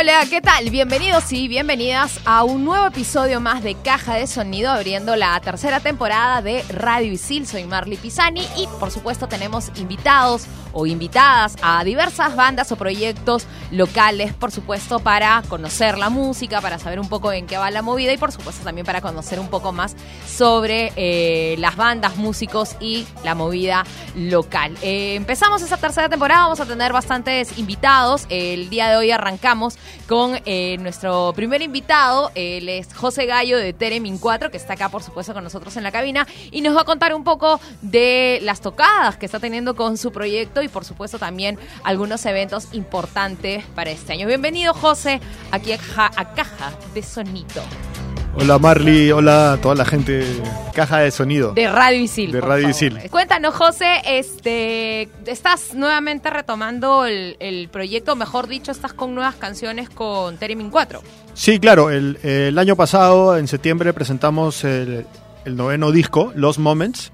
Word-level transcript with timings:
Hola, 0.00 0.20
¿qué 0.30 0.40
tal? 0.40 0.70
Bienvenidos 0.70 1.32
y 1.32 1.48
bienvenidas 1.48 2.20
a 2.24 2.44
un 2.44 2.64
nuevo 2.64 2.86
episodio 2.86 3.40
más 3.40 3.64
de 3.64 3.74
Caja 3.74 4.14
de 4.14 4.28
Sonido, 4.28 4.70
abriendo 4.70 5.16
la 5.16 5.40
tercera 5.40 5.80
temporada 5.80 6.40
de 6.40 6.62
Radio 6.68 7.10
Isil. 7.10 7.48
Soy 7.48 7.64
Marley 7.64 7.96
Pisani 7.96 8.42
y, 8.56 8.68
por 8.78 8.92
supuesto, 8.92 9.26
tenemos 9.26 9.72
invitados 9.74 10.46
o 10.72 10.86
invitadas 10.86 11.56
a 11.62 11.82
diversas 11.84 12.36
bandas 12.36 12.70
o 12.72 12.76
proyectos 12.76 13.46
locales, 13.70 14.32
por 14.32 14.50
supuesto, 14.50 15.00
para 15.00 15.42
conocer 15.48 15.98
la 15.98 16.10
música, 16.10 16.60
para 16.60 16.78
saber 16.78 17.00
un 17.00 17.08
poco 17.08 17.32
en 17.32 17.46
qué 17.46 17.56
va 17.56 17.70
la 17.70 17.82
movida 17.82 18.12
y, 18.12 18.18
por 18.18 18.32
supuesto, 18.32 18.64
también 18.64 18.86
para 18.86 19.00
conocer 19.00 19.40
un 19.40 19.48
poco 19.48 19.72
más 19.72 19.96
sobre 20.26 20.92
eh, 20.96 21.56
las 21.58 21.76
bandas, 21.76 22.16
músicos 22.16 22.76
y 22.80 23.06
la 23.24 23.34
movida 23.34 23.84
local. 24.14 24.76
Eh, 24.82 25.14
empezamos 25.14 25.62
esa 25.62 25.76
tercera 25.76 26.08
temporada, 26.08 26.42
vamos 26.42 26.60
a 26.60 26.66
tener 26.66 26.92
bastantes 26.92 27.58
invitados. 27.58 28.26
El 28.28 28.70
día 28.70 28.88
de 28.88 28.96
hoy 28.96 29.10
arrancamos 29.10 29.76
con 30.08 30.40
eh, 30.44 30.76
nuestro 30.80 31.32
primer 31.34 31.62
invitado. 31.62 32.30
Él 32.34 32.68
es 32.68 32.94
José 32.94 33.26
Gallo 33.26 33.58
de 33.58 33.72
Teremin 33.72 34.18
4, 34.18 34.50
que 34.50 34.56
está 34.56 34.74
acá, 34.74 34.88
por 34.88 35.02
supuesto, 35.02 35.34
con 35.34 35.44
nosotros 35.44 35.76
en 35.76 35.82
la 35.82 35.92
cabina 35.92 36.26
y 36.50 36.60
nos 36.60 36.76
va 36.76 36.82
a 36.82 36.84
contar 36.84 37.14
un 37.14 37.24
poco 37.24 37.60
de 37.82 38.40
las 38.42 38.60
tocadas 38.60 39.16
que 39.16 39.26
está 39.26 39.38
teniendo 39.38 39.76
con 39.76 39.96
su 39.96 40.12
proyecto 40.12 40.57
y, 40.62 40.68
por 40.68 40.84
supuesto, 40.84 41.18
también 41.18 41.58
algunos 41.84 42.24
eventos 42.26 42.68
importantes 42.72 43.64
para 43.74 43.90
este 43.90 44.12
año. 44.12 44.26
Bienvenido, 44.26 44.74
José, 44.74 45.20
aquí 45.50 45.72
a, 45.72 45.78
a 45.96 46.34
Caja 46.34 46.72
de 46.94 47.02
Sonido. 47.02 47.62
Hola 48.40 48.58
Marley, 48.58 49.10
hola 49.10 49.54
a 49.54 49.56
toda 49.56 49.74
la 49.74 49.84
gente 49.84 50.24
Caja 50.72 50.98
de 50.98 51.10
Sonido. 51.10 51.54
De 51.54 51.66
Radio 51.68 52.00
Isil. 52.00 52.30
De 52.30 52.40
Radio 52.40 52.68
Isil. 52.68 52.96
Cuéntanos, 53.10 53.52
José, 53.52 54.00
este, 54.06 55.08
estás 55.26 55.74
nuevamente 55.74 56.30
retomando 56.30 57.04
el, 57.04 57.68
proyecto, 57.72 58.14
mejor 58.14 58.46
dicho, 58.46 58.70
estás 58.70 58.92
con 58.92 59.14
nuevas 59.14 59.34
canciones 59.34 59.90
con 59.90 60.36
Teremin 60.36 60.70
4. 60.70 61.02
Sí, 61.34 61.58
claro, 61.58 61.90
el, 61.90 62.56
año 62.56 62.76
pasado, 62.76 63.36
en 63.36 63.48
septiembre, 63.48 63.92
presentamos 63.92 64.62
el, 64.62 65.04
el 65.44 65.56
noveno 65.56 65.90
disco, 65.90 66.32
Los 66.36 66.60
Moments, 66.60 67.10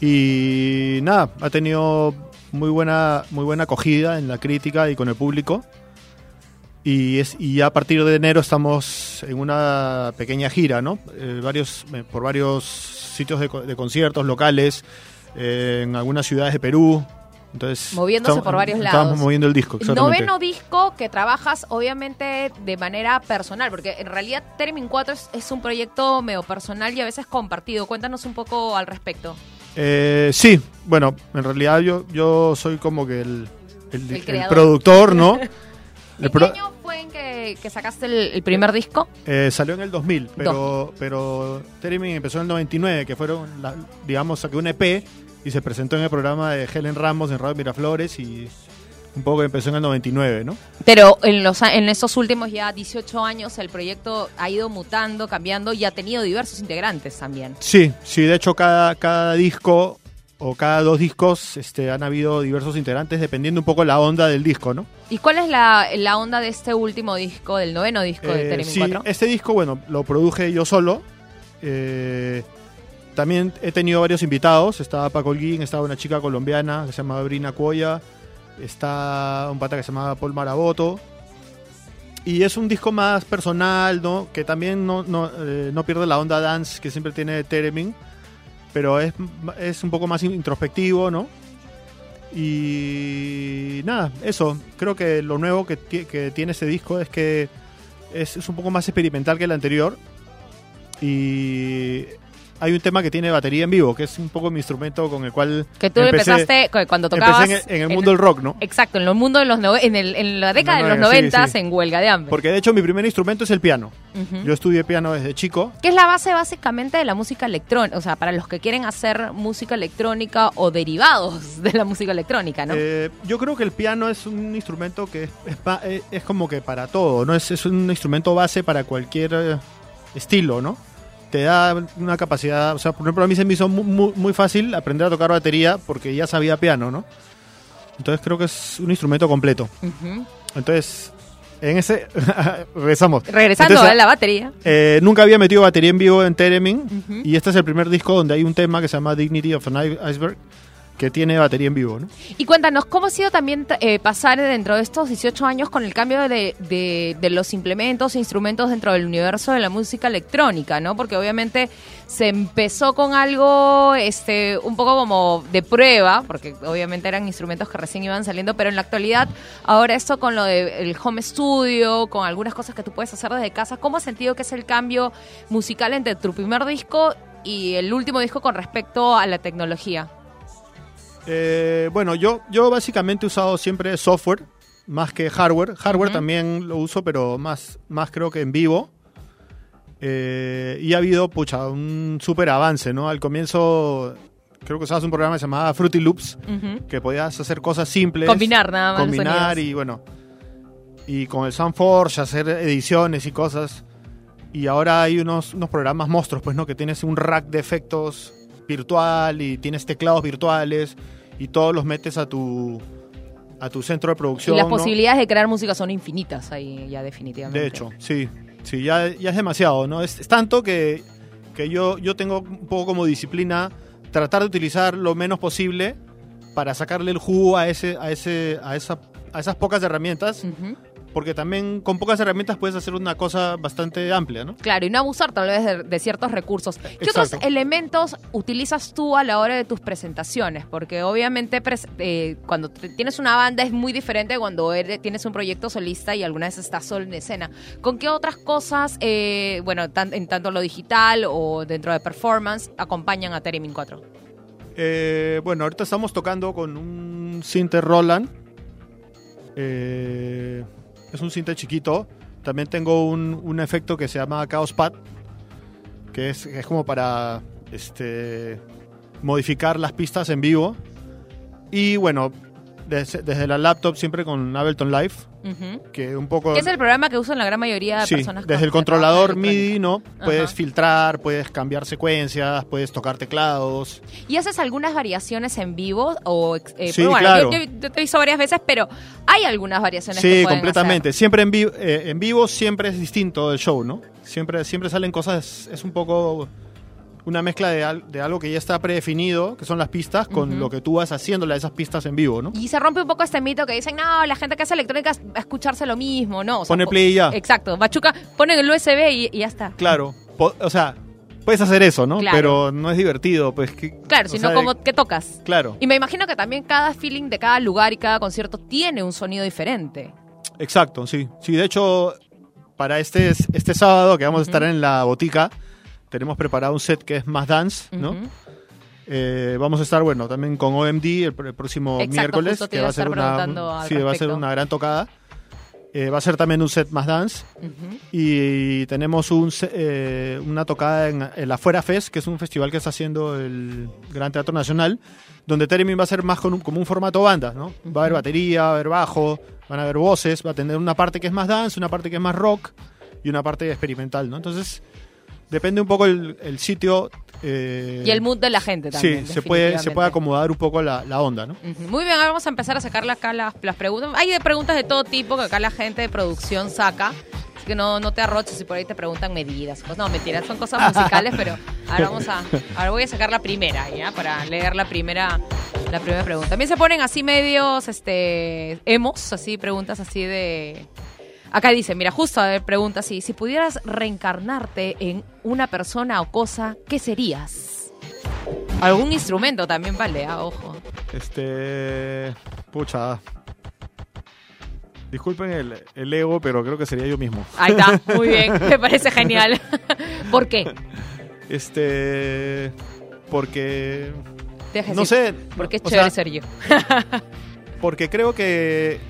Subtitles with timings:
[0.00, 2.14] y nada, ha tenido
[2.58, 5.64] muy buena, muy buena acogida en la crítica y con el público.
[6.84, 11.00] Y, es, y a partir de enero estamos en una pequeña gira, ¿no?
[11.16, 14.84] Eh, varios, eh, por varios sitios de, conciertos locales,
[15.34, 17.04] eh, en algunas ciudades de Perú.
[17.56, 19.00] Entonces, Moviéndose por varios lados.
[19.00, 19.78] Estamos moviendo el disco.
[19.94, 25.62] Noveno disco que trabajas obviamente de manera personal, porque en realidad Termin 4 es, un
[25.62, 27.86] proyecto medio personal y a veces compartido.
[27.86, 29.34] Cuéntanos un poco al respecto.
[29.74, 33.48] sí, bueno, en realidad yo, yo soy como que el,
[33.92, 35.38] el productor, ¿no?
[36.18, 39.08] ¿En qué año fue en que, sacaste el, primer disco?
[39.26, 43.46] Eh, salió en el 2000, pero, pero empezó en el 99, que fueron,
[44.06, 45.04] digamos, saqué un EP
[45.46, 48.48] y se presentó en el programa de Helen Ramos en Radio Miraflores y
[49.14, 50.56] un poco empezó en el 99, ¿no?
[50.84, 55.72] Pero en, los, en esos últimos ya 18 años el proyecto ha ido mutando, cambiando
[55.72, 57.54] y ha tenido diversos integrantes también.
[57.60, 60.00] Sí, sí, de hecho cada, cada disco
[60.38, 64.42] o cada dos discos este, han habido diversos integrantes dependiendo un poco la onda del
[64.42, 64.84] disco, ¿no?
[65.10, 68.82] ¿Y cuál es la, onda de este último disco, del noveno disco de Teremin sí,
[69.04, 71.02] Este disco, bueno, lo produje yo solo.
[71.62, 72.42] Eh,
[73.16, 74.80] también he tenido varios invitados.
[74.80, 78.00] Estaba Paco Holguín, estaba una chica colombiana que se llama Brina Cuoya,
[78.62, 81.00] está un pata que se llama Paul Maraboto.
[82.24, 84.28] Y es un disco más personal, ¿no?
[84.32, 87.94] Que también no, no, eh, no pierde la onda dance que siempre tiene Teremin
[88.76, 89.14] pero es,
[89.58, 91.28] es un poco más introspectivo, ¿no?
[92.34, 94.58] Y nada, eso.
[94.76, 97.48] Creo que lo nuevo que, que tiene este disco es que
[98.12, 99.96] es, es, un poco más experimental que el anterior.
[101.00, 102.04] Y
[102.60, 105.24] hay un tema que tiene batería en vivo, que es un poco mi instrumento con
[105.24, 105.66] el cual.
[105.78, 107.48] Que tú empezaste cuando tocabas.
[107.66, 108.56] en, el, mundo del rock, ¿no?
[108.60, 112.00] Exacto, en el mundo de los en, en la década de los noventas, en huelga
[112.00, 112.30] de hambre.
[112.30, 113.92] Porque de hecho mi primer instrumento es el piano.
[114.44, 115.72] Yo estudié piano desde chico.
[115.82, 118.86] Que es la base básicamente de la música electrónica, o sea, para los que quieren
[118.86, 122.74] hacer música electrónica o derivados de la música electrónica, ¿no?
[122.76, 125.30] Eh, yo creo que el piano es un instrumento que es,
[126.10, 127.34] es, como que para todo, ¿no?
[127.34, 129.58] Es, es un instrumento base para cualquier eh,
[130.14, 130.78] estilo, ¿no?
[131.36, 134.74] Te da una capacidad, o sea, por ejemplo, a mí se me hizo muy, fácil
[134.74, 137.04] aprender a tocar batería porque ya sabía piano, ¿no?
[137.98, 139.68] Entonces creo que es un instrumento completo.
[140.54, 141.12] Entonces,
[141.60, 142.08] en ese,
[142.74, 143.26] regresamos.
[143.26, 144.50] Regresando a la batería.
[144.64, 148.14] Eh, nunca había metido batería en vivo en Teremin y este es el primer disco
[148.14, 150.38] donde hay un tema que se llama Dignity of an Iceberg
[150.96, 152.00] que tiene batería en vivo.
[152.00, 152.08] ¿no?
[152.38, 155.94] Y cuéntanos, ¿cómo ha sido también eh, pasar dentro de estos 18 años con el
[155.94, 160.80] cambio de, de, los implementos e instrumentos dentro del universo de la música electrónica?
[160.80, 160.96] ¿no?
[160.96, 161.68] Porque obviamente
[162.06, 167.78] se empezó con algo este, un poco como de prueba, porque obviamente eran instrumentos que
[167.78, 169.28] recién iban saliendo, pero en la actualidad,
[169.64, 173.50] ahora esto con lo del home studio, con algunas cosas que tú puedes hacer desde
[173.50, 175.12] casa, ¿cómo has sentido que es el cambio
[175.50, 177.14] musical entre tu primer disco
[177.44, 180.08] y el último disco con respecto a la tecnología?
[181.26, 184.44] Eh, bueno, yo, yo básicamente he usado siempre software
[184.86, 185.74] más que hardware.
[185.76, 188.90] Hardware también lo uso, pero más, más creo que en vivo.
[190.00, 193.08] Eh, y ha habido, pucha, un súper avance, ¿no?
[193.08, 194.14] Al comienzo
[194.64, 196.38] creo que usabas un programa llamado Fruity Loops,
[196.88, 198.28] que podías hacer cosas simples.
[198.28, 199.02] Combinar nada más.
[199.02, 200.02] Combinar y bueno.
[201.06, 203.84] Y con el Soundforge hacer ediciones y cosas.
[204.52, 206.66] Y ahora hay unos, unos programas monstruos, pues, ¿no?
[206.66, 208.32] Que tienes un rack de efectos
[208.66, 210.96] virtual y tienes teclados virtuales
[211.38, 212.80] y todos los metes a tu
[213.58, 214.54] a tu centro de producción.
[214.54, 217.58] Y las posibilidades de crear música son infinitas ahí ya definitivamente.
[217.58, 218.28] De hecho, sí,
[218.62, 220.02] sí, ya, ya es demasiado, ¿no?
[220.02, 221.02] Es, tanto que,
[221.54, 223.70] que yo, yo tengo un poco como disciplina
[224.10, 225.96] tratar de utilizar lo menos posible
[226.54, 228.98] para sacarle el jugo a ese, a ese, a esa,
[229.32, 230.44] a esas pocas herramientas
[231.16, 234.54] porque también con pocas herramientas puedes hacer una cosa bastante amplia, ¿no?
[234.56, 236.76] Claro, y no abusar tal vez de, de ciertos recursos.
[236.76, 237.36] ¿Qué Exacto.
[237.36, 240.66] otros elementos utilizas tú a la hora de tus presentaciones?
[240.66, 245.32] Porque obviamente pres- eh, cuando tienes una banda es muy diferente cuando eres- tienes un
[245.32, 247.50] proyecto solista y alguna vez estás solo en escena.
[247.80, 252.70] ¿Con qué otras cosas, eh, bueno, tan- en tanto lo digital o dentro de performance,
[252.76, 254.02] acompañan a Theremin 4?
[254.76, 258.28] Eh, bueno, ahorita estamos tocando con un Synth Roland.
[259.56, 260.62] Eh,
[261.16, 262.06] es un synth chiquito.
[262.42, 264.92] También tengo un, un efecto que se llama Chaos Pad,
[266.12, 267.42] que es, es como para
[267.72, 268.60] este,
[269.22, 270.76] modificar las pistas en vivo.
[271.72, 272.32] Y bueno,
[272.86, 275.12] desde, desde la laptop siempre con Ableton Live,
[275.44, 275.82] Ujú.
[275.92, 276.56] que un poco...
[276.56, 278.46] Es el programa que usan la gran mayoría de Sí, personas.
[278.46, 280.02] desde el controlador MIDI, ¿no?
[280.24, 284.02] Puedes filtrar, puedes cambiar secuencias, puedes tocar teclados.
[284.28, 286.16] ¿Y haces algunas variaciones en vivo?
[286.24, 287.50] O, eh, Sí, bueno, claro.
[287.52, 288.88] yo, yo te he visto varias veces, pero
[289.26, 291.12] hay algunas variaciones Sí, completamente.
[291.12, 294.02] Siempre en vivo, eh, en vivo siempre es distinto el show, ¿no?
[294.22, 296.48] Siempre, siempre salen cosas, es un poco
[297.26, 300.58] una mezcla de, al- de algo que ya está predefinido, que son las pistas, con
[300.58, 302.52] lo que tú vas haciéndole a esas pistas en vivo, ¿no?
[302.54, 305.12] Y se rompe un poco este mito que dicen, no, la gente que hace electrónica
[305.12, 306.60] va a escucharse lo mismo, ¿no?
[306.60, 307.30] O sea, Pone po- play y ya.
[307.34, 309.72] Exacto, Machuca, ponen el USB y, y ya está.
[309.76, 310.14] Claro.
[310.38, 310.94] O sea,
[311.44, 312.18] puedes hacer eso, ¿no?
[312.18, 312.36] Claro.
[312.36, 313.72] Pero no es divertido, pues.
[313.72, 315.40] Que, Claro, sino sea, como que tocas.
[315.44, 319.02] Claro, Y me imagino que también cada feeling de cada lugar y cada concierto tiene
[319.02, 320.12] un sonido diferente.
[320.58, 321.28] exacto, sí.
[321.40, 322.14] Sí, de hecho,
[322.76, 325.50] para este, este sábado que vamos a estar en la botica,
[326.08, 328.10] tenemos preparado un set que es más dance, ¿no?
[328.10, 328.28] Ujú.
[329.08, 332.88] Eh, vamos a estar, bueno, también con OMD el, el próximo Exacto, miércoles, que va
[332.88, 335.08] a ser una, al sí, va a ser una gran tocada.
[335.92, 337.96] Eh, va a ser también un set más dance Ujú.
[338.12, 342.76] y tenemos un, eh, una tocada en el Afuera Fest, que es un festival que
[342.76, 344.98] está haciendo el Gran Teatro Nacional,
[345.46, 347.72] donde Teremin va a ser más con un- como un formato banda, ¿no?
[347.96, 350.76] Va a haber batería, va a haber bajo, van a haber voces, va a tener
[350.76, 352.72] una parte que es más dance, una parte que es más rock
[353.24, 354.36] y una parte experimental, ¿no?
[354.36, 354.82] Entonces,
[355.50, 357.10] depende un poco el, el sitio.
[357.42, 359.26] eh, Y el mood de la gente también.
[359.26, 361.54] Sí, se puede, se puede acomodar un poco la, la onda, ¿no?
[361.54, 361.82] Ujú.
[361.88, 364.10] Muy bien, ahora vamos a empezar a sacarle acá las, las preguntas.
[364.16, 367.12] Hay de preguntas de todo tipo que acá la gente de producción saca.
[367.56, 369.82] Así que no, no te arroches si por ahí te preguntan medidas.
[369.86, 371.56] Pues no, mentiras, son cosas musicales, pero
[371.88, 372.42] ahora vamos a.
[372.76, 374.12] Ahora voy a sacar la primera, ¿ya?
[374.12, 375.40] Para leer la primera,
[375.90, 376.50] la primera pregunta.
[376.50, 380.86] También se ponen así medios, este, emos, así, preguntas así de.
[381.52, 386.30] Acá dice, mira, justo a ver, pregunta así, si pudieras reencarnarte en una persona o
[386.30, 387.92] cosa, ¿qué serías?
[388.80, 390.76] Algún instrumento también vale, ah, ojo.
[391.12, 392.34] Este.
[392.70, 393.18] Pucha.
[395.10, 397.46] Disculpen el, el ego, pero creo que sería yo mismo.
[397.56, 399.60] Ahí está, muy bien, me parece genial.
[400.30, 400.74] ¿Por qué?
[401.48, 402.72] Este.
[403.30, 404.12] Porque.
[404.74, 405.34] Deja No decir, sé.
[405.56, 406.42] Porque es chévere sea, ser yo.
[407.80, 409.00] Porque creo que.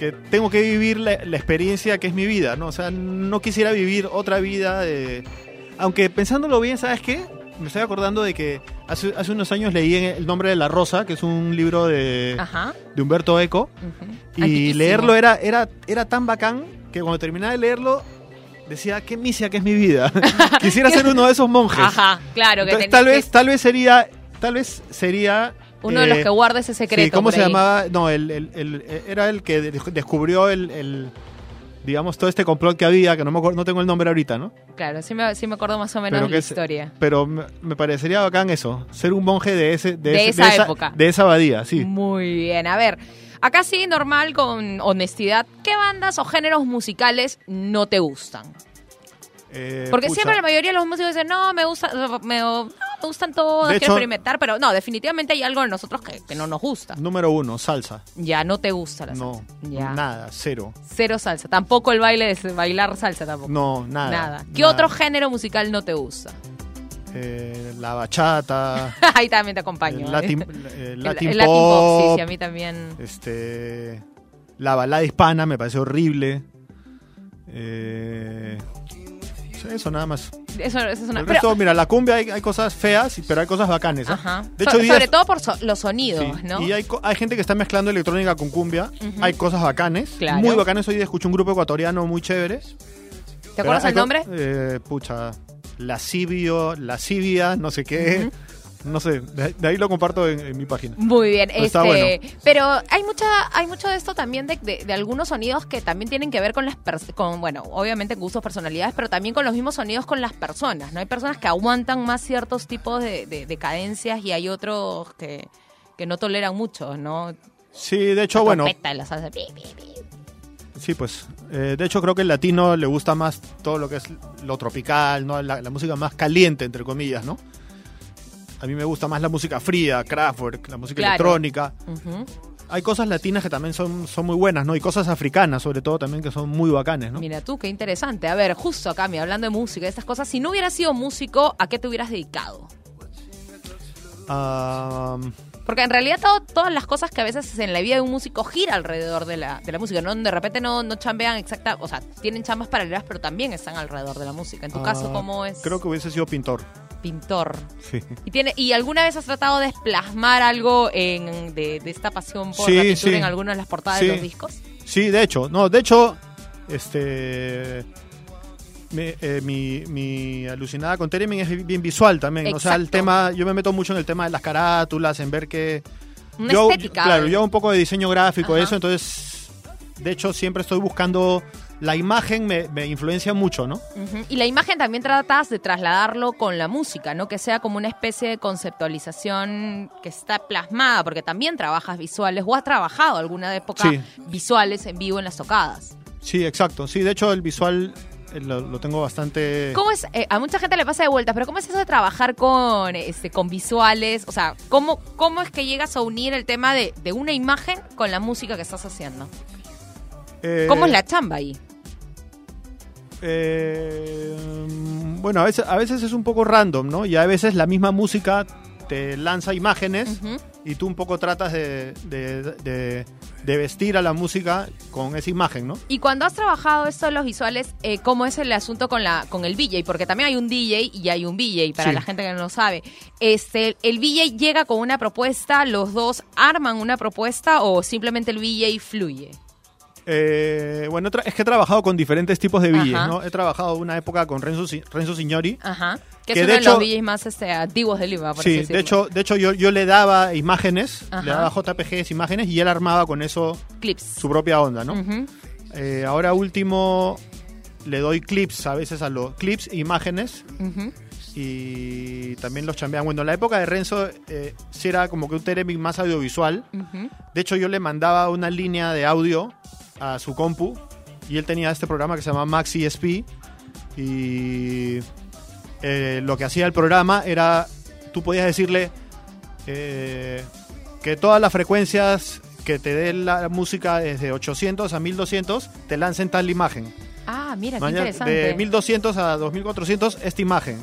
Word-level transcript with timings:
Que 0.00 0.12
tengo 0.12 0.48
que 0.50 0.62
vivir 0.62 0.98
la, 0.98 1.18
la 1.24 1.36
experiencia 1.36 1.98
que 1.98 2.06
es 2.08 2.14
mi 2.14 2.26
vida, 2.26 2.56
¿no? 2.56 2.66
O 2.68 2.72
sea, 2.72 2.90
no 2.90 3.40
quisiera 3.40 3.70
vivir 3.72 4.08
otra 4.10 4.40
vida 4.40 4.80
de. 4.80 5.22
Aunque 5.78 6.08
pensándolo 6.10 6.58
bien, 6.58 6.76
¿sabes 6.78 7.00
qué? 7.00 7.20
Me 7.60 7.66
estoy 7.66 7.82
acordando 7.82 8.22
de 8.22 8.32
que 8.32 8.62
hace, 8.88 9.12
hace 9.16 9.32
unos 9.32 9.52
años 9.52 9.74
leí 9.74 9.94
El 9.94 10.26
nombre 10.26 10.48
de 10.48 10.56
la 10.56 10.68
rosa, 10.68 11.04
que 11.04 11.12
es 11.12 11.22
un 11.22 11.54
libro 11.54 11.86
de, 11.86 12.34
Ajá. 12.38 12.72
de 12.96 13.02
Humberto 13.02 13.38
Eco. 13.38 13.68
Y 14.36 14.42
Antiquísimo. 14.42 14.78
leerlo 14.78 15.14
era, 15.14 15.36
era, 15.36 15.68
era 15.86 16.06
tan 16.06 16.24
bacán 16.24 16.64
que 16.90 17.00
cuando 17.02 17.18
terminaba 17.18 17.52
de 17.52 17.58
leerlo 17.58 18.02
decía, 18.70 19.02
qué 19.02 19.18
misia 19.18 19.50
que 19.50 19.58
es 19.58 19.62
mi 19.62 19.74
vida. 19.74 20.10
Quisiera 20.62 20.90
ser 20.90 21.06
uno 21.06 21.26
de 21.26 21.32
esos 21.32 21.48
monjes. 21.50 21.78
Ajá, 21.84 22.20
claro. 22.32 22.64
Que 22.64 22.70
Entonces, 22.70 22.90
tal 22.90 23.04
que- 23.04 23.10
vez, 23.10 23.30
tal 23.30 23.46
vez 23.48 23.60
sería, 23.60 24.08
tal 24.40 24.54
vez 24.54 24.82
sería. 24.88 25.52
Uno 25.82 26.00
de 26.00 26.06
los 26.06 26.18
eh, 26.18 26.22
que 26.22 26.28
guarda 26.28 26.60
ese 26.60 26.74
secreto. 26.74 27.02
sí, 27.04 27.10
¿cómo 27.10 27.30
se 27.32 27.40
ahí. 27.42 27.46
llamaba? 27.46 27.84
No, 27.90 28.08
el, 28.08 28.30
el- 28.30 28.50
el- 28.54 28.84
era 29.08 29.28
el 29.28 29.42
que 29.42 29.60
de- 29.60 29.80
descubrió 29.92 30.48
el, 30.48 31.10
digamos, 31.84 32.18
todo 32.18 32.28
este 32.28 32.44
complot 32.44 32.76
que 32.76 32.84
había, 32.84 33.16
que 33.16 33.24
no 33.24 33.30
me 33.30 33.38
acuerdo, 33.38 33.56
no 33.56 33.64
tengo 33.64 33.80
el 33.80 33.86
nombre 33.86 34.08
ahorita, 34.10 34.36
¿no? 34.38 34.52
Claro, 34.76 35.00
sí 35.02 35.14
me, 35.14 35.34
sí 35.34 35.46
me 35.46 35.54
acuerdo 35.54 35.78
más 35.78 35.94
o 35.96 36.00
menos 36.02 36.20
Pero 36.20 36.30
la 36.30 36.36
es- 36.38 36.50
historia. 36.50 36.92
Pero 36.98 37.26
me, 37.26 37.44
me 37.62 37.74
parecería 37.76 38.20
bacán 38.20 38.50
eso, 38.50 38.86
ser 38.90 39.12
un 39.14 39.24
monje 39.24 39.54
de 39.54 39.72
ese, 39.72 39.92
de, 39.96 40.10
De 40.10 40.28
ese- 40.28 40.42
esa 40.42 40.64
época. 40.64 40.92
de 40.94 41.08
esa 41.08 41.22
abadía, 41.22 41.64
sí. 41.64 41.84
Muy 41.84 42.34
bien, 42.34 42.66
a 42.66 42.76
ver. 42.76 42.98
Acá 43.42 43.62
sí, 43.64 43.86
normal, 43.86 44.34
con 44.34 44.80
honestidad. 44.82 45.46
¿Qué 45.64 45.74
bandas 45.74 46.18
o 46.18 46.26
géneros 46.26 46.66
musicales 46.66 47.38
no 47.46 47.86
te 47.86 47.98
gustan? 47.98 48.44
Eh, 49.52 49.88
Porque 49.90 50.08
pucha. 50.08 50.16
siempre 50.20 50.36
la 50.36 50.42
mayoría 50.42 50.70
de 50.70 50.76
los 50.76 50.86
músicos 50.86 51.14
dicen, 51.14 51.26
no, 51.26 51.52
me, 51.54 51.64
gusta, 51.64 51.90
me, 52.22 52.38
no, 52.38 52.68
me 53.02 53.06
gustan 53.08 53.32
todos, 53.32 53.68
De 53.68 53.74
quiero 53.74 53.84
hecho- 53.86 53.92
experimentar, 53.92 54.38
pero 54.38 54.58
no, 54.58 54.72
definitivamente 54.72 55.32
hay 55.32 55.42
algo 55.42 55.62
en 55.64 55.70
nosotros 55.70 56.00
que, 56.02 56.20
que 56.26 56.34
no 56.34 56.46
nos 56.46 56.60
gusta. 56.60 56.94
Número 56.96 57.30
uno, 57.30 57.58
salsa. 57.58 58.02
Ya, 58.16 58.44
no 58.44 58.58
te 58.58 58.70
gusta 58.72 59.06
la 59.06 59.14
No, 59.14 59.34
salsa. 59.34 59.54
Ya. 59.70 59.90
nada, 59.94 60.28
cero. 60.30 60.72
Cero 60.94 61.18
salsa. 61.18 61.48
Tampoco 61.48 61.92
el 61.92 62.00
baile 62.00 62.34
de 62.34 62.52
bailar 62.52 62.96
salsa 62.96 63.26
tampoco. 63.26 63.50
No, 63.52 63.86
nada. 63.86 64.10
Nada. 64.10 64.44
¿Qué 64.54 64.62
nada. 64.62 64.72
otro 64.74 64.88
género 64.88 65.30
musical 65.30 65.70
no 65.72 65.82
te 65.82 65.94
gusta? 65.94 66.30
Eh, 67.14 67.74
la 67.78 67.94
bachata, 67.94 68.94
Ahí 69.14 69.28
también 69.28 69.54
te 69.54 69.60
acompaño. 69.60 69.98
el 69.98 70.04
¿eh? 70.06 70.10
Latin, 70.10 70.42
el 70.42 70.80
El- 70.80 71.02
Latin 71.02 71.28
el 71.30 71.38
pop, 71.38 71.46
sí, 72.00 72.06
pop, 72.06 72.16
sí, 72.16 72.20
a 72.22 72.26
mí 72.26 72.38
también. 72.38 72.88
este, 73.00 74.02
la 74.58 74.76
balada 74.76 75.02
hispana 75.02 75.44
me 75.46 75.58
parece 75.58 75.78
horrible. 75.80 76.42
Eh, 77.48 78.58
eso 79.64 79.90
nada 79.90 80.06
más. 80.06 80.30
Eso, 80.58 80.78
eso 80.78 81.04
es 81.04 81.08
una... 81.10 81.20
El 81.20 81.26
pero- 81.26 81.34
resto, 81.34 81.56
mira, 81.56 81.74
la 81.74 81.86
cumbia 81.86 82.16
hay, 82.16 82.30
hay 82.30 82.40
cosas 82.40 82.74
feas, 82.74 83.20
pero 83.26 83.40
hay 83.40 83.46
cosas 83.46 83.68
bacanes. 83.68 84.08
¿eh? 84.08 84.12
Ajá. 84.12 84.44
De 84.56 84.64
So- 84.64 84.70
hecho, 84.70 84.78
días- 84.78 84.94
sobre 84.94 85.08
todo 85.08 85.24
por 85.24 85.40
so- 85.40 85.56
los 85.62 85.78
sonidos, 85.78 86.24
Sí, 86.40 86.46
¿no? 86.46 86.60
Y 86.62 86.72
hay, 86.72 86.86
hay 87.02 87.14
gente 87.16 87.34
que 87.34 87.40
está 87.40 87.54
mezclando 87.54 87.90
electrónica 87.90 88.34
con 88.36 88.50
cumbia. 88.50 88.90
Hay 89.20 89.34
cosas 89.34 89.62
bacanes. 89.62 90.10
Claro. 90.18 90.38
Muy 90.40 90.54
bacanes. 90.56 90.86
Hoy 90.88 90.94
día 90.96 91.04
escucho 91.04 91.28
un 91.28 91.32
grupo 91.32 91.52
ecuatoriano 91.52 92.06
muy 92.06 92.20
chévere. 92.20 92.60
¿Te 93.54 93.62
acuerdas 93.62 93.84
el 93.84 93.94
nombre? 93.94 94.24
Eh, 94.30 94.80
pucha. 94.88 95.32
Lascivio, 95.78 96.76
Lascivia, 96.76 97.56
no 97.56 97.70
sé 97.70 97.84
qué. 97.84 98.30
No 98.84 98.98
sé, 98.98 99.20
de, 99.20 99.52
de 99.52 99.68
ahí 99.68 99.76
lo 99.76 99.88
comparto 99.90 100.26
en, 100.28 100.40
en 100.40 100.56
mi 100.56 100.64
página. 100.64 100.94
Muy 100.98 101.30
bien, 101.30 101.50
Pero 101.52 101.64
está 101.66 101.84
este, 101.86 102.18
bueno. 102.18 102.34
pero 102.42 102.64
hay 102.88 103.02
mucha, 103.04 103.26
hay 103.52 103.66
mucho 103.66 103.88
de 103.88 103.96
esto 103.96 104.14
también 104.14 104.46
de, 104.46 104.56
de- 104.56 104.84
de 104.86 104.92
algunos 104.94 105.28
sonidos 105.28 105.66
que 105.66 105.82
también 105.82 106.08
tienen 106.08 106.30
que 106.30 106.40
ver 106.40 106.54
con 106.54 106.64
las 106.64 106.76
con, 107.14 107.40
bueno, 107.42 107.62
obviamente 107.70 108.14
gustos, 108.14 108.42
personalidades, 108.42 108.94
pero 108.94 109.10
también 109.10 109.34
con 109.34 109.44
los 109.44 109.52
mismos 109.52 109.74
sonidos 109.74 110.06
con 110.06 110.20
las 110.22 110.32
personas, 110.32 110.92
¿no? 110.94 111.00
Hay 111.00 111.06
personas 111.06 111.36
que 111.36 111.46
aguantan 111.48 112.04
más 112.06 112.22
ciertos 112.22 112.66
tipos 112.66 113.02
de, 113.02 113.26
de- 113.26 113.44
de 113.46 113.56
cadencias 113.58 114.24
y 114.24 114.32
hay 114.32 114.48
otros 114.48 115.12
que, 115.14 115.46
que 115.98 116.06
no 116.06 116.16
toleran 116.16 116.56
mucho, 116.56 116.96
¿no? 116.96 117.34
Sí, 117.72 117.98
de 117.98 118.22
hecho, 118.24 118.42
bueno, 118.44 118.64
pi, 118.64 118.72
pi, 118.74 119.62
pi. 119.76 119.82
Sí, 120.80 120.94
pues. 120.94 121.26
eh, 121.52 121.74
de 121.78 121.84
hecho, 121.84 122.00
creo 122.00 122.14
que 122.14 122.22
el 122.22 122.28
latino 122.28 122.74
le 122.76 122.86
gusta 122.86 123.14
más 123.14 123.40
todo 123.62 123.76
lo 123.76 123.88
que 123.90 123.96
es 123.96 124.04
lo 124.44 124.56
tropical, 124.56 125.26
¿no? 125.26 125.42
La, 125.42 125.60
la 125.60 125.68
música 125.70 125.94
más 125.96 126.14
caliente, 126.14 126.64
entre 126.64 126.82
comillas, 126.84 127.24
¿no? 127.26 127.36
A 128.60 128.66
mí 128.66 128.74
me 128.74 128.84
gusta 128.84 129.08
más 129.08 129.20
la 129.22 129.28
música 129.28 129.58
fría, 129.60 130.04
Kraftwerk, 130.04 130.68
la 130.68 130.76
música 130.76 130.98
Claro. 131.00 131.14
electrónica. 131.14 131.72
Hay 132.68 132.82
cosas 132.82 133.08
latinas 133.08 133.42
que 133.42 133.50
también 133.50 133.74
son, 133.74 134.06
son 134.06 134.26
muy 134.26 134.36
buenas, 134.36 134.64
¿no? 134.64 134.76
Y 134.76 134.80
cosas 134.80 135.08
africanas, 135.08 135.62
sobre 135.62 135.82
todo, 135.82 135.98
también 135.98 136.22
que 136.22 136.30
son 136.30 136.48
muy 136.50 136.70
bacanes, 136.70 137.10
¿no? 137.10 137.18
Mira 137.18 137.40
tú, 137.40 137.58
qué 137.58 137.66
interesante. 137.68 138.28
A 138.28 138.34
ver, 138.36 138.54
justo 138.54 138.90
acá, 138.90 139.08
mira, 139.08 139.22
hablando 139.24 139.46
de 139.46 139.50
música, 139.50 139.86
de 139.86 139.88
estas 139.90 140.04
cosas, 140.04 140.28
si 140.28 140.38
no 140.40 140.50
hubieras 140.50 140.72
sido 140.72 140.94
músico, 140.94 141.56
¿a 141.58 141.68
qué 141.68 141.78
te 141.80 141.88
hubieras 141.88 142.10
dedicado? 142.10 142.68
Ah, 144.28 145.18
Porque 145.66 145.82
en 145.82 145.90
realidad 145.90 146.18
todo- 146.20 146.40
todas 146.40 146.72
las 146.72 146.86
cosas 146.86 147.10
que 147.10 147.20
a 147.20 147.24
veces 147.24 147.58
en 147.58 147.72
la 147.72 147.80
vida 147.80 147.96
de 147.96 148.00
un 148.00 148.10
músico 148.10 148.44
gira 148.44 148.74
alrededor 148.74 149.24
de 149.24 149.36
la, 149.36 149.60
de 149.64 149.72
la 149.72 149.78
música, 149.78 150.00
¿no? 150.02 150.14
De 150.14 150.30
repente 150.30 150.60
no, 150.60 150.82
no 150.82 150.94
chambean 150.96 151.36
exacta, 151.36 151.76
o 151.80 151.88
sea, 151.88 152.00
tienen 152.20 152.42
chambas 152.42 152.68
paralelas, 152.68 153.04
pero 153.04 153.20
también 153.20 153.52
están 153.52 153.76
alrededor 153.76 154.18
de 154.18 154.24
la 154.26 154.32
música. 154.32 154.66
En 154.66 154.72
tu 154.72 154.78
ah, 154.80 154.82
caso, 154.84 155.12
¿cómo 155.12 155.44
es? 155.44 155.60
Creo 155.62 155.80
que 155.80 155.88
hubiese 155.88 156.10
sido 156.10 156.26
pintor. 156.26 156.62
Pintor. 157.02 157.56
Sí. 157.90 158.00
¿Y, 158.24 158.30
tiene, 158.30 158.52
¿Y 158.56 158.72
alguna 158.72 159.04
vez 159.04 159.16
has 159.16 159.24
tratado 159.24 159.58
de 159.58 159.72
plasmar 159.84 160.42
algo 160.42 160.90
en, 160.92 161.54
de, 161.54 161.80
de 161.80 161.90
esta 161.90 162.10
pasión 162.10 162.52
por 162.52 162.66
Sí, 162.66 162.74
la 162.74 162.82
pintura 162.82 163.12
sí. 163.12 163.18
en 163.18 163.24
alguna 163.24 163.52
de 163.52 163.58
las 163.58 163.66
portadas 163.66 164.00
de 164.00 164.08
los 164.08 164.22
discos? 164.22 164.52
Sí, 164.84 165.08
de 165.08 165.22
hecho, 165.22 165.48
no, 165.48 165.68
de 165.68 165.78
hecho, 165.78 166.16
este. 166.68 167.84
mi, 168.90 169.12
eh, 169.20 169.40
mi, 169.42 169.84
mi 169.88 170.46
alucinada 170.48 170.96
con 170.96 171.08
Teremin 171.08 171.40
es 171.40 171.66
bien 171.66 171.82
visual 171.82 172.18
también. 172.18 172.52
O 172.54 172.58
sea, 172.60 172.74
el 172.74 172.90
tema, 172.90 173.30
yo 173.32 173.46
me 173.46 173.54
meto 173.54 173.72
mucho 173.72 173.92
en 173.92 173.98
el 173.98 174.04
tema 174.04 174.24
de 174.24 174.30
las 174.30 174.40
carátulas, 174.42 175.20
en 175.20 175.30
ver 175.30 175.48
que. 175.48 175.82
Una 176.38 176.52
yo, 176.52 176.70
estética. 176.70 177.04
Claro, 177.04 177.26
yo 177.26 177.38
hago 177.38 177.44
un 177.44 177.50
poco 177.50 177.70
de 177.70 177.78
diseño 177.78 178.08
gráfico, 178.08 178.54
Ajá. 178.54 178.64
eso, 178.64 178.74
entonces. 178.74 179.48
De 179.98 180.10
hecho, 180.10 180.32
siempre 180.32 180.62
estoy 180.62 180.78
buscando. 180.80 181.42
La 181.80 181.96
imagen 181.96 182.46
me, 182.46 182.68
me 182.68 182.84
influencia 182.86 183.32
mucho, 183.32 183.66
¿no? 183.66 183.80
Y 184.28 184.36
la 184.36 184.44
imagen 184.44 184.76
también 184.76 185.02
tratas 185.02 185.48
de 185.48 185.58
trasladarlo 185.58 186.32
con 186.34 186.58
la 186.58 186.68
música, 186.68 187.14
¿no? 187.14 187.26
Que 187.26 187.38
sea 187.38 187.60
como 187.60 187.78
una 187.78 187.88
especie 187.88 188.28
de 188.28 188.36
conceptualización 188.38 189.90
que 190.02 190.08
está 190.10 190.46
plasmada, 190.46 191.02
porque 191.04 191.22
también 191.22 191.56
trabajas 191.56 191.96
visuales 191.98 192.44
o 192.46 192.54
has 192.54 192.64
trabajado 192.64 193.16
alguna 193.16 193.54
época 193.56 193.90
Sí. 193.90 194.00
visuales 194.26 194.84
en 194.86 194.98
vivo 194.98 195.18
en 195.18 195.24
las 195.24 195.36
tocadas. 195.36 195.96
Sí, 196.20 196.44
exacto. 196.44 196.86
Sí, 196.86 197.00
de 197.00 197.12
hecho, 197.12 197.32
el 197.32 197.40
visual 197.40 197.94
eh, 198.34 198.40
lo, 198.40 198.60
lo 198.60 198.78
tengo 198.78 199.00
bastante. 199.00 199.72
¿Cómo 199.74 199.90
es? 199.90 200.06
eh, 200.12 200.26
a 200.28 200.38
mucha 200.38 200.58
gente 200.58 200.76
le 200.76 200.84
pasa 200.84 201.02
de 201.02 201.08
vuelta, 201.08 201.32
pero 201.32 201.46
¿cómo 201.46 201.58
es 201.58 201.68
eso 201.68 201.78
de 201.78 201.86
trabajar 201.86 202.34
con, 202.34 202.94
este, 202.94 203.30
con 203.30 203.48
visuales? 203.48 204.24
O 204.28 204.32
sea, 204.32 204.54
¿cómo, 204.68 204.98
¿cómo 205.16 205.40
es 205.40 205.50
que 205.50 205.64
llegas 205.64 205.96
a 205.96 206.02
unir 206.02 206.34
el 206.34 206.44
tema 206.44 206.74
de, 206.74 206.92
de 207.02 207.12
una 207.12 207.32
imagen 207.32 207.80
con 207.96 208.10
la 208.10 208.20
música 208.20 208.56
que 208.56 208.62
estás 208.62 208.84
haciendo? 208.84 209.26
eh, 210.42 210.66
¿Cómo 210.68 210.84
es 210.86 210.92
la 210.92 211.04
chamba 211.04 211.36
ahí? 211.36 211.56
Eh, 213.22 214.36
bueno, 215.20 215.40
a 215.40 215.44
veces, 215.44 215.64
a 215.66 215.76
veces 215.76 216.02
es 216.02 216.12
un 216.12 216.24
poco 216.24 216.44
random, 216.44 216.88
¿no? 216.88 217.06
Y 217.06 217.16
a 217.16 217.26
veces 217.26 217.54
la 217.54 217.66
misma 217.66 217.90
música 217.90 218.46
te 218.88 219.16
lanza 219.16 219.54
imágenes 219.54 220.20
y 220.64 220.74
tú 220.74 220.86
un 220.88 220.94
poco 220.96 221.18
tratas 221.18 221.52
de, 221.52 221.92
de- 222.04 222.42
de- 222.42 223.04
de 223.44 223.56
vestir 223.56 223.96
a 223.96 224.02
la 224.02 224.12
música 224.12 224.68
con 224.90 225.16
esa 225.16 225.30
imagen, 225.30 225.66
¿no? 225.68 225.78
Y 225.88 225.98
cuando 226.00 226.24
has 226.26 226.34
trabajado 226.34 226.86
esto 226.86 227.06
de 227.06 227.12
los 227.12 227.24
visuales, 227.24 227.74
eh, 227.82 227.98
¿cómo 227.98 228.26
es 228.26 228.36
el 228.38 228.52
asunto 228.52 228.88
con 228.88 229.02
la 229.04 229.24
con 229.30 229.44
el 229.46 229.54
VJ? 229.54 229.84
Porque 229.86 230.06
también 230.06 230.26
hay 230.28 230.36
un 230.36 230.48
DJ 230.48 230.90
y 230.92 231.08
hay 231.08 231.24
un 231.24 231.36
VJ, 231.36 231.72
para 231.74 231.90
Sí. 231.90 231.94
la 231.94 232.02
gente 232.02 232.22
que 232.22 232.32
no 232.32 232.38
lo 232.40 232.48
sabe. 232.50 232.82
Este, 233.20 233.76
¿El 233.82 233.98
VJ 233.98 234.36
llega 234.36 234.64
con 234.66 234.78
una 234.80 234.98
propuesta, 234.98 235.64
los 235.64 235.94
dos 235.94 236.22
arman 236.36 236.76
una 236.76 236.96
propuesta 236.98 237.62
o 237.62 237.82
simplemente 237.82 238.30
el 238.32 238.38
VJ 238.38 238.78
fluye? 238.80 239.30
Eh, 240.06 240.88
bueno, 240.90 241.10
es 241.24 241.34
que 241.34 241.42
he 241.42 241.44
trabajado 241.44 241.82
con 241.82 241.96
diferentes 241.96 242.38
tipos 242.38 242.62
de 242.62 242.70
Ajá. 242.94 243.06
¿no? 243.06 243.22
He 243.22 243.30
trabajado 243.30 243.74
una 243.76 243.96
época 243.96 244.26
con 244.26 244.40
Renzo, 244.42 244.66
Si- 244.66 244.82
Renzo 244.92 245.14
Signori. 245.14 245.58
Ajá. 245.62 245.98
Que, 246.26 246.34
Que 246.34 246.40
es 246.40 246.46
de 246.46 246.52
uno 246.52 246.52
de, 246.54 246.58
hecho- 246.60 246.70
los 246.70 246.78
VJs 246.80 247.02
más 247.02 247.26
este, 247.26 247.52
antiguos 247.52 247.98
de 248.00 248.06
Lima, 248.06 248.30
por 248.34 248.40
así 248.40 248.50
Sí, 248.50 248.50
de 248.50 248.58
decirlo. 248.60 248.80
hecho, 248.80 249.08
de 249.12 249.20
hecho 249.20 249.36
yo, 249.36 249.52
yo 249.52 249.70
le 249.70 249.84
daba 249.86 250.34
imágenes, 250.34 251.04
Ajá. 251.10 251.22
le 251.22 251.30
daba 251.30 251.50
JPGs, 251.50 252.10
imágenes, 252.10 252.48
y 252.48 252.60
él 252.60 252.68
armaba 252.68 253.06
con 253.06 253.22
eso 253.22 253.58
Clips. 253.80 254.02
su 254.18 254.28
propia 254.28 254.60
onda, 254.60 254.84
¿no? 254.84 254.94
Eh, 255.74 256.04
ahora 256.06 256.32
último 256.32 257.16
le 257.86 258.00
doy 258.00 258.20
clips 258.20 258.66
a 258.66 258.74
veces 258.74 259.02
a 259.02 259.08
los 259.08 259.34
clips 259.34 259.68
e 259.72 259.76
imágenes 259.76 260.44
y 261.34 262.34
también 262.36 262.66
los 262.66 262.76
chambean. 262.76 263.04
Bueno, 263.04 263.22
en 263.22 263.26
la 263.26 263.34
época 263.34 263.58
de 263.58 263.66
Renzo 263.66 264.08
eh, 264.28 264.54
sí 264.70 264.88
era 264.88 265.08
como 265.08 265.28
que 265.28 265.36
un 265.36 265.42
Teremin 265.42 265.80
más 265.80 265.98
audiovisual. 265.98 266.64
De 267.34 267.40
hecho, 267.40 267.56
yo 267.56 267.68
le 267.68 267.80
mandaba 267.80 268.28
una 268.30 268.50
línea 268.50 268.92
de 268.92 269.06
audio 269.06 269.52
a 270.00 270.18
su 270.18 270.34
compu 270.34 270.74
y 271.28 271.38
él 271.38 271.44
tenía 271.44 271.70
este 271.70 271.86
programa 271.86 272.16
que 272.16 272.22
se 272.22 272.30
llama 272.30 272.46
Max 272.46 272.74
ESP 272.74 273.24
y 273.96 274.98
eh, 275.82 276.20
lo 276.22 276.36
que 276.36 276.44
hacía 276.44 276.66
el 276.66 276.72
programa 276.72 277.22
era, 277.24 277.66
tú 278.12 278.22
podías 278.22 278.46
decirle 278.46 278.90
eh, 279.66 280.42
que 281.02 281.16
todas 281.16 281.40
las 281.40 281.52
frecuencias 281.52 282.40
que 282.64 282.78
te 282.78 282.94
dé 282.94 283.12
la 283.12 283.48
música 283.48 283.98
desde 283.98 284.32
800 284.32 284.92
a 284.92 285.00
1200 285.00 285.70
te 285.88 285.96
lancen 285.96 286.28
tal 286.28 286.50
imagen. 286.50 286.92
Ah, 287.26 287.54
mira, 287.56 287.78
qué 287.78 287.80
Mañana, 287.80 288.00
interesante. 288.08 288.32
de 288.32 288.54
1200 288.54 289.16
a 289.16 289.36
2400 289.36 290.18
esta 290.22 290.42
imagen. 290.42 290.82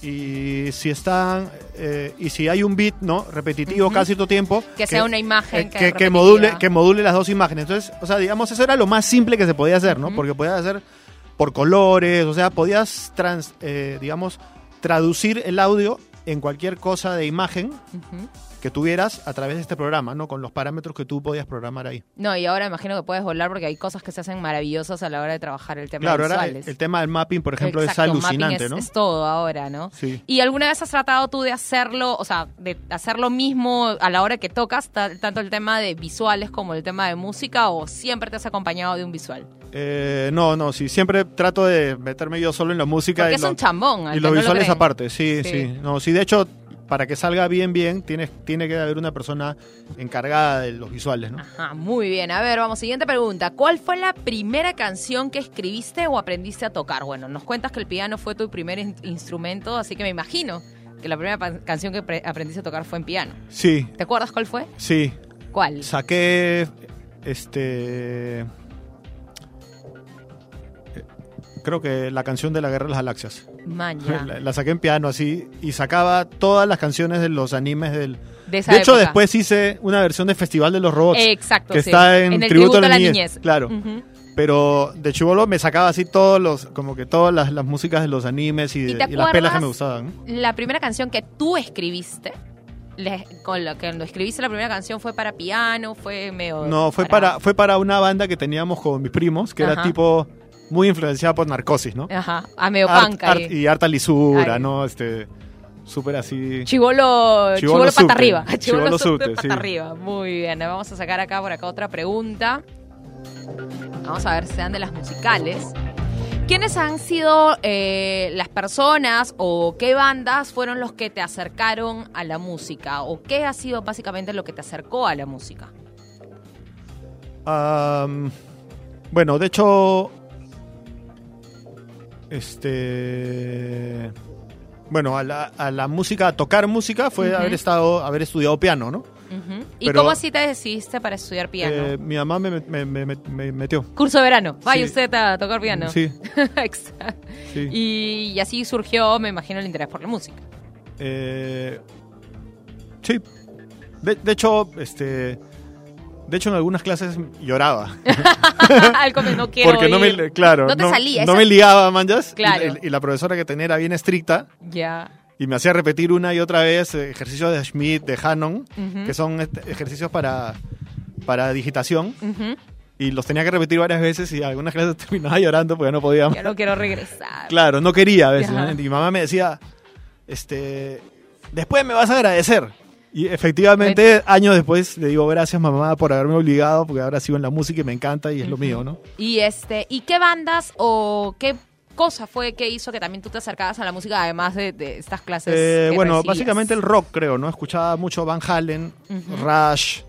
Y 0.00 0.70
si 0.72 0.90
están 0.90 1.50
eh, 1.74 2.14
y 2.18 2.30
si 2.30 2.48
hay 2.48 2.62
un 2.62 2.76
beat, 2.76 2.94
¿no? 3.00 3.26
repetitivo 3.32 3.86
Ujú. 3.86 3.94
cada 3.94 4.04
cierto 4.04 4.26
tiempo 4.28 4.62
Que 4.76 4.86
sea 4.86 5.02
una 5.02 5.18
imagen 5.18 5.70
eh, 5.74 5.92
que 5.92 6.10
module 6.10 6.54
que 6.60 6.68
module 6.68 7.02
las 7.02 7.14
dos 7.14 7.28
imágenes. 7.28 7.62
Entonces, 7.62 7.92
o 8.00 8.06
sea, 8.06 8.16
digamos 8.18 8.50
eso 8.50 8.62
era 8.62 8.76
lo 8.76 8.86
más 8.86 9.04
simple 9.04 9.36
que 9.36 9.46
se 9.46 9.54
podía 9.54 9.76
hacer, 9.76 9.98
¿no? 9.98 10.14
Porque 10.14 10.34
podías 10.34 10.60
hacer 10.60 10.82
por 11.36 11.52
colores, 11.52 12.24
o 12.26 12.34
sea, 12.34 12.50
podías 12.50 13.12
trans, 13.14 13.54
eh, 13.60 13.98
digamos 14.00 14.38
traducir 14.80 15.42
el 15.44 15.58
audio 15.58 15.98
en 16.26 16.40
cualquier 16.40 16.76
cosa 16.78 17.16
de 17.16 17.26
imagen 17.26 17.68
Ujú. 17.68 18.28
Que 18.60 18.70
tuvieras 18.70 19.26
a 19.26 19.32
través 19.34 19.56
de 19.56 19.62
este 19.62 19.76
programa, 19.76 20.14
¿no? 20.14 20.26
Con 20.28 20.42
los 20.42 20.50
parámetros 20.50 20.94
que 20.96 21.04
tú 21.04 21.22
podías 21.22 21.46
programar 21.46 21.86
ahí. 21.86 22.02
No, 22.16 22.36
y 22.36 22.44
ahora 22.46 22.66
imagino 22.66 22.96
que 22.96 23.02
puedes 23.04 23.22
volar 23.22 23.48
porque 23.48 23.66
hay 23.66 23.76
cosas 23.76 24.02
que 24.02 24.10
se 24.10 24.20
hacen 24.20 24.40
maravillosas 24.42 25.02
a 25.02 25.08
la 25.08 25.22
hora 25.22 25.32
de 25.32 25.38
trabajar 25.38 25.78
el 25.78 25.88
tema 25.90 26.02
Claro, 26.02 26.26
de 26.28 26.34
ahora 26.34 26.44
visuales. 26.46 26.68
el 26.68 26.76
tema 26.76 27.00
del 27.00 27.08
mapping, 27.08 27.40
por 27.42 27.54
ejemplo, 27.54 27.80
Exacto, 27.82 28.02
es 28.18 28.24
alucinante, 28.24 28.64
es, 28.64 28.70
¿no? 28.70 28.76
es 28.78 28.90
todo 28.90 29.24
ahora, 29.26 29.70
¿no? 29.70 29.90
Sí. 29.94 30.22
¿Y 30.26 30.40
alguna 30.40 30.66
vez 30.68 30.82
has 30.82 30.90
tratado 30.90 31.28
tú 31.28 31.42
de 31.42 31.52
hacerlo, 31.52 32.16
o 32.16 32.24
sea, 32.24 32.48
de 32.58 32.76
hacer 32.90 33.18
lo 33.18 33.30
mismo 33.30 33.96
a 34.00 34.10
la 34.10 34.22
hora 34.22 34.38
que 34.38 34.48
tocas, 34.48 34.88
ta- 34.90 35.16
tanto 35.18 35.40
el 35.40 35.50
tema 35.50 35.78
de 35.80 35.94
visuales 35.94 36.50
como 36.50 36.74
el 36.74 36.82
tema 36.82 37.06
de 37.08 37.14
música, 37.14 37.68
o 37.70 37.86
siempre 37.86 38.28
te 38.30 38.36
has 38.36 38.46
acompañado 38.46 38.96
de 38.96 39.04
un 39.04 39.12
visual? 39.12 39.46
Eh, 39.70 40.30
no, 40.32 40.56
no, 40.56 40.72
sí, 40.72 40.88
siempre 40.88 41.26
trato 41.26 41.66
de 41.66 41.94
meterme 41.98 42.40
yo 42.40 42.54
solo 42.54 42.72
en 42.72 42.78
la 42.78 42.86
música 42.86 43.24
Porque 43.24 43.32
y, 43.32 43.34
es 43.36 43.42
lo- 43.42 43.50
un 43.50 43.56
chambón. 43.56 44.00
y 44.14 44.18
los 44.18 44.22
no 44.22 44.28
lo 44.30 44.34
visuales 44.40 44.68
aparte, 44.70 45.10
sí, 45.10 45.42
Sí. 45.44 45.50
sí, 45.50 45.78
No, 45.82 46.00
sí, 46.00 46.12
de 46.12 46.22
hecho, 46.22 46.48
para 46.88 47.06
que 47.06 47.16
salga 47.16 47.46
bien, 47.48 47.72
bien, 47.74 48.02
tiene, 48.02 48.26
tiene 48.26 48.66
que 48.66 48.78
haber 48.78 48.96
una 48.98 49.12
persona 49.12 49.56
encargada 49.98 50.60
de 50.62 50.72
los 50.72 50.90
visuales, 50.90 51.30
¿no? 51.30 51.38
Ajá, 51.38 51.74
muy 51.74 52.08
bien. 52.08 52.30
A 52.30 52.40
ver, 52.40 52.58
vamos, 52.58 52.78
siguiente 52.78 53.04
pregunta. 53.06 53.50
¿Cuál 53.50 53.78
fue 53.78 53.96
la 53.98 54.14
primera 54.14 54.72
canción 54.72 55.30
que 55.30 55.38
escribiste 55.38 56.06
o 56.06 56.18
aprendiste 56.18 56.64
a 56.64 56.70
tocar? 56.70 57.04
Bueno, 57.04 57.28
nos 57.28 57.44
cuentas 57.44 57.72
que 57.72 57.80
el 57.80 57.86
piano 57.86 58.16
fue 58.18 58.34
tu 58.34 58.48
primer 58.50 58.78
in- 58.78 58.96
instrumento, 59.02 59.76
así 59.76 59.94
que 59.96 60.02
me 60.02 60.08
imagino 60.08 60.62
que 61.02 61.08
la 61.08 61.16
primera 61.16 61.60
canción 61.64 61.92
que 61.92 62.02
pre- 62.02 62.22
aprendiste 62.24 62.60
a 62.60 62.62
tocar 62.64 62.84
fue 62.84 62.98
en 62.98 63.04
piano. 63.04 63.34
Sí, 63.48 63.86
¿Te 63.96 64.02
acuerdas 64.02 64.32
cuál 64.32 64.46
fue? 64.46 64.66
sí. 64.78 65.12
¿Cuál? 65.52 65.82
Saqué, 65.82 66.68
este... 67.24 68.40
eh, 68.40 68.46
Creo 71.64 71.80
que 71.80 72.10
la 72.10 72.22
canción 72.24 72.52
de 72.52 72.60
la 72.60 72.70
Guerra 72.70 72.84
de 72.86 72.90
las 72.90 72.98
Galaxias. 72.98 73.47
Man, 73.66 74.00
ya. 74.06 74.24
La, 74.24 74.40
la 74.40 74.52
saqué 74.52 74.70
en 74.70 74.78
piano 74.78 75.08
así 75.08 75.48
y 75.62 75.72
sacaba 75.72 76.24
todas 76.24 76.66
las 76.68 76.78
canciones 76.78 77.20
de 77.20 77.28
los 77.28 77.52
animes 77.52 77.92
del... 77.92 78.16
De, 78.46 78.58
esa 78.58 78.72
De 78.72 78.78
hecho, 78.78 78.92
época. 78.92 79.04
después 79.04 79.34
hice 79.34 79.78
una 79.82 80.00
versión 80.00 80.26
de 80.28 80.34
Festival 80.34 80.72
de 80.72 80.80
los 80.80 80.94
Robots. 80.94 81.20
Exacto, 81.20 81.74
que 81.74 81.82
sí. 81.82 81.90
está 81.90 82.18
en, 82.24 82.32
el 82.34 82.48
tributo, 82.48 82.72
tributo 82.72 82.78
a 82.78 82.88
la 82.88 82.98
niñez. 82.98 83.38
Claro. 83.42 83.68
Pero 84.34 84.92
de 84.94 85.12
chivolo 85.12 85.46
me 85.46 85.58
sacaba 85.58 85.88
así 85.88 86.04
todos 86.04 86.40
los, 86.40 86.66
como 86.66 86.94
que 86.94 87.06
todas 87.06 87.34
las, 87.34 87.52
las 87.52 87.64
músicas 87.64 88.02
de 88.02 88.08
los 88.08 88.24
animes 88.24 88.76
y, 88.76 88.80
¿Y 88.80 88.94
de- 88.94 89.06
y 89.10 89.16
las 89.16 89.30
pelas 89.32 89.52
que 89.52 89.60
me 89.60 89.66
gustaban. 89.66 90.12
La 90.26 90.54
primera 90.54 90.78
canción 90.80 91.10
que 91.10 91.22
tú 91.22 91.56
escribiste, 91.56 92.32
le- 92.96 93.24
con 93.44 93.64
la 93.64 93.76
que 93.76 93.92
lo 93.92 94.04
escribiste 94.04 94.40
la 94.40 94.48
primera 94.48 94.68
canción 94.68 95.00
fue 95.00 95.12
para 95.12 95.32
piano, 95.32 95.94
fue 95.96 96.30
medio... 96.30 96.66
No, 96.66 96.92
fue 96.92 97.06
para, 97.06 97.40
fue 97.40 97.52
para 97.52 97.78
una 97.78 97.98
banda 97.98 98.28
que 98.28 98.36
teníamos 98.36 98.80
con 98.80 99.02
mis 99.02 99.10
primos, 99.10 99.52
que 99.54 99.64
Ajá. 99.64 99.72
era 99.72 99.82
tipo 99.82 100.26
muy 100.70 100.88
influenciada 100.88 101.34
por 101.34 101.46
narcosis, 101.46 101.94
¿no? 101.96 102.08
Ajá, 102.10 102.44
a 102.56 102.70
medio 102.70 102.88
Art- 102.88 103.50
y 103.50 103.66
harta 103.66 103.88
lisura, 103.88 104.54
Ay. 104.54 104.60
¿no? 104.60 104.84
Este, 104.84 105.26
súper 105.84 106.16
así. 106.16 106.62
Chivolo, 106.64 107.56
chivolo, 107.56 107.90
Chibolo 107.90 107.92
pata 107.92 108.12
arriba. 108.14 108.44
Chivolo, 108.58 108.58
Chibolo 108.84 108.98
subte, 108.98 109.24
subte, 109.24 109.36
pata 109.36 109.42
sí. 109.42 109.48
arriba. 109.50 109.94
Muy 109.94 110.32
bien, 110.40 110.58
vamos 110.58 110.90
a 110.92 110.96
sacar 110.96 111.20
acá 111.20 111.40
por 111.40 111.52
acá 111.52 111.66
otra 111.66 111.88
pregunta. 111.88 112.62
Vamos 114.04 114.24
a 114.26 114.34
ver 114.34 114.46
si 114.46 114.54
sean 114.54 114.72
de 114.72 114.78
las 114.78 114.92
musicales. 114.92 115.72
¿Quiénes 116.46 116.78
han 116.78 116.98
sido 116.98 117.58
eh, 117.62 118.30
las 118.34 118.48
personas 118.48 119.34
o 119.36 119.76
qué 119.78 119.92
bandas 119.94 120.50
fueron 120.54 120.80
los 120.80 120.92
que 120.92 121.10
te 121.10 121.20
acercaron 121.20 122.08
a 122.14 122.24
la 122.24 122.38
música? 122.38 123.02
¿O 123.02 123.20
qué 123.22 123.44
ha 123.44 123.52
sido 123.52 123.82
básicamente 123.82 124.32
lo 124.32 124.44
que 124.44 124.54
te 124.54 124.62
acercó 124.62 125.06
a 125.06 125.14
la 125.14 125.26
música? 125.26 125.68
Bueno, 129.10 129.38
de 129.38 129.46
hecho, 129.46 130.10
este, 132.30 134.12
bueno, 134.90 135.16
a 135.18 135.22
la, 135.22 135.44
a 135.56 135.70
la 135.70 135.88
música, 135.88 136.28
a 136.28 136.36
tocar 136.36 136.66
música 136.66 137.10
fue 137.10 137.34
haber 137.34 137.52
estado, 137.54 138.04
haber 138.04 138.22
estudiado 138.22 138.58
piano, 138.58 138.90
¿no? 138.90 139.04
¿Y 139.78 139.86
Pero- 139.86 140.00
cómo 140.00 140.10
así 140.10 140.30
te 140.30 140.38
decidiste 140.38 141.00
para 141.02 141.16
estudiar 141.16 141.50
piano? 141.50 141.74
Eh, 141.74 141.98
mi 141.98 142.16
mamá 142.16 142.38
me, 142.38 142.50
me- 142.62 142.84
me- 142.86 143.04
me- 143.04 143.16
me 143.16 143.52
metió. 143.52 143.82
Curso 143.94 144.18
de 144.18 144.24
verano. 144.24 144.56
Vaya 144.64 144.84
sí. 144.84 144.88
usted 144.88 145.12
a 145.12 145.36
tocar 145.36 145.60
piano. 145.60 145.90
Sí, 145.90 146.10
Exacto. 146.56 147.28
sí. 147.52 147.68
Y, 147.70 148.32
y 148.34 148.40
así 148.40 148.64
surgió, 148.64 149.18
me 149.18 149.28
imagino, 149.28 149.60
el 149.60 149.66
interés 149.66 149.88
por 149.88 150.00
la 150.00 150.06
música. 150.08 150.38
Eh, 150.98 151.78
sí. 153.02 153.20
De, 154.00 154.14
de 154.14 154.32
hecho, 154.32 154.70
este, 154.78 155.38
de 156.28 156.36
hecho 156.36 156.50
en 156.50 156.56
algunas 156.56 156.82
clases 156.82 157.18
lloraba. 157.40 157.96
Al 158.94 159.12
no 159.36 159.50
quiero 159.50 159.70
porque 159.70 159.88
no 159.88 160.04
ir. 160.04 160.16
me, 160.16 160.30
claro, 160.30 160.66
No 160.66 160.76
te 160.76 160.88
salía, 160.88 161.24
no 161.24 161.34
me 161.34 161.44
liaba, 161.44 161.90
manjas. 161.90 162.32
Y- 162.32 162.34
Claro. 162.36 162.74
Y, 162.82 162.86
y 162.86 162.90
la 162.90 163.00
profesora 163.00 163.34
que 163.36 163.44
tenía 163.44 163.64
era 163.66 163.76
bien 163.78 163.92
estricta 163.92 164.46
Ya. 164.70 165.10
y 165.38 165.46
me 165.46 165.56
hacía 165.56 165.72
repetir 165.72 166.12
una 166.12 166.34
y 166.34 166.40
otra 166.40 166.62
vez 166.62 166.94
eh, 166.94 167.10
ejercicios 167.10 167.52
de 167.52 167.64
Schmidt, 167.64 168.04
de 168.04 168.18
Hannon, 168.22 168.64
que 169.06 169.14
son 169.14 169.40
este, 169.40 169.70
ejercicios 169.70 170.10
para, 170.10 170.54
para 171.26 171.52
digitación. 171.52 172.14
Y 173.00 173.12
los 173.12 173.24
tenía 173.26 173.44
que 173.44 173.52
repetir 173.52 173.78
varias 173.78 174.00
veces 174.00 174.30
y 174.32 174.42
algunas 174.42 174.74
clases 174.74 174.96
terminaba 175.08 175.38
llorando 175.38 175.76
porque 175.78 175.92
no 175.92 176.00
podía. 176.00 176.28
Ya 176.30 176.42
no 176.42 176.54
quiero 176.56 176.74
regresar. 176.74 177.48
Claro, 177.48 177.80
no 177.80 177.92
quería 177.92 178.28
a 178.28 178.32
veces. 178.32 178.50
¿no? 178.52 178.70
Y 178.70 178.74
mi 178.74 178.88
mamá 178.88 179.10
me 179.12 179.20
decía, 179.20 179.58
este, 180.26 181.00
después 181.52 181.84
me 181.84 181.94
vas 181.94 182.10
a 182.10 182.16
agradecer. 182.16 182.68
Y 183.18 183.26
efectivamente, 183.26 184.22
años 184.26 184.54
después 184.54 184.96
le 184.96 185.08
digo 185.08 185.26
gracias 185.26 185.60
mamá 185.60 185.96
por 185.96 186.12
haberme 186.12 186.36
obligado, 186.36 186.86
porque 186.86 187.00
ahora 187.00 187.18
sigo 187.18 187.34
en 187.34 187.42
la 187.42 187.50
música 187.50 187.80
y 187.80 187.84
me 187.84 187.92
encanta 187.92 188.32
y 188.32 188.42
es 188.42 188.48
lo 188.48 188.56
mío, 188.56 188.84
¿no? 188.84 189.00
Y 189.16 189.40
este, 189.40 189.88
¿y 189.88 190.02
qué 190.02 190.20
bandas 190.20 190.72
o 190.76 191.34
qué 191.36 191.56
cosa 191.96 192.28
fue 192.28 192.52
que 192.52 192.68
hizo 192.68 192.92
que 192.92 193.00
también 193.00 193.20
tú 193.20 193.28
te 193.28 193.38
acercabas 193.38 193.76
a 193.80 193.84
la 193.84 193.90
música, 193.90 194.22
además 194.22 194.54
de, 194.54 194.72
de 194.72 194.98
estas 194.98 195.20
clases? 195.20 195.52
Eh, 195.56 195.88
que 195.90 195.96
bueno, 195.96 196.18
recibías? 196.18 196.36
básicamente 196.36 196.74
el 196.74 196.82
rock, 196.82 197.06
creo, 197.10 197.38
¿no? 197.38 197.48
Escuchaba 197.48 197.96
mucho 197.96 198.24
Van 198.24 198.38
Halen. 198.40 198.92
Rush, 199.42 200.02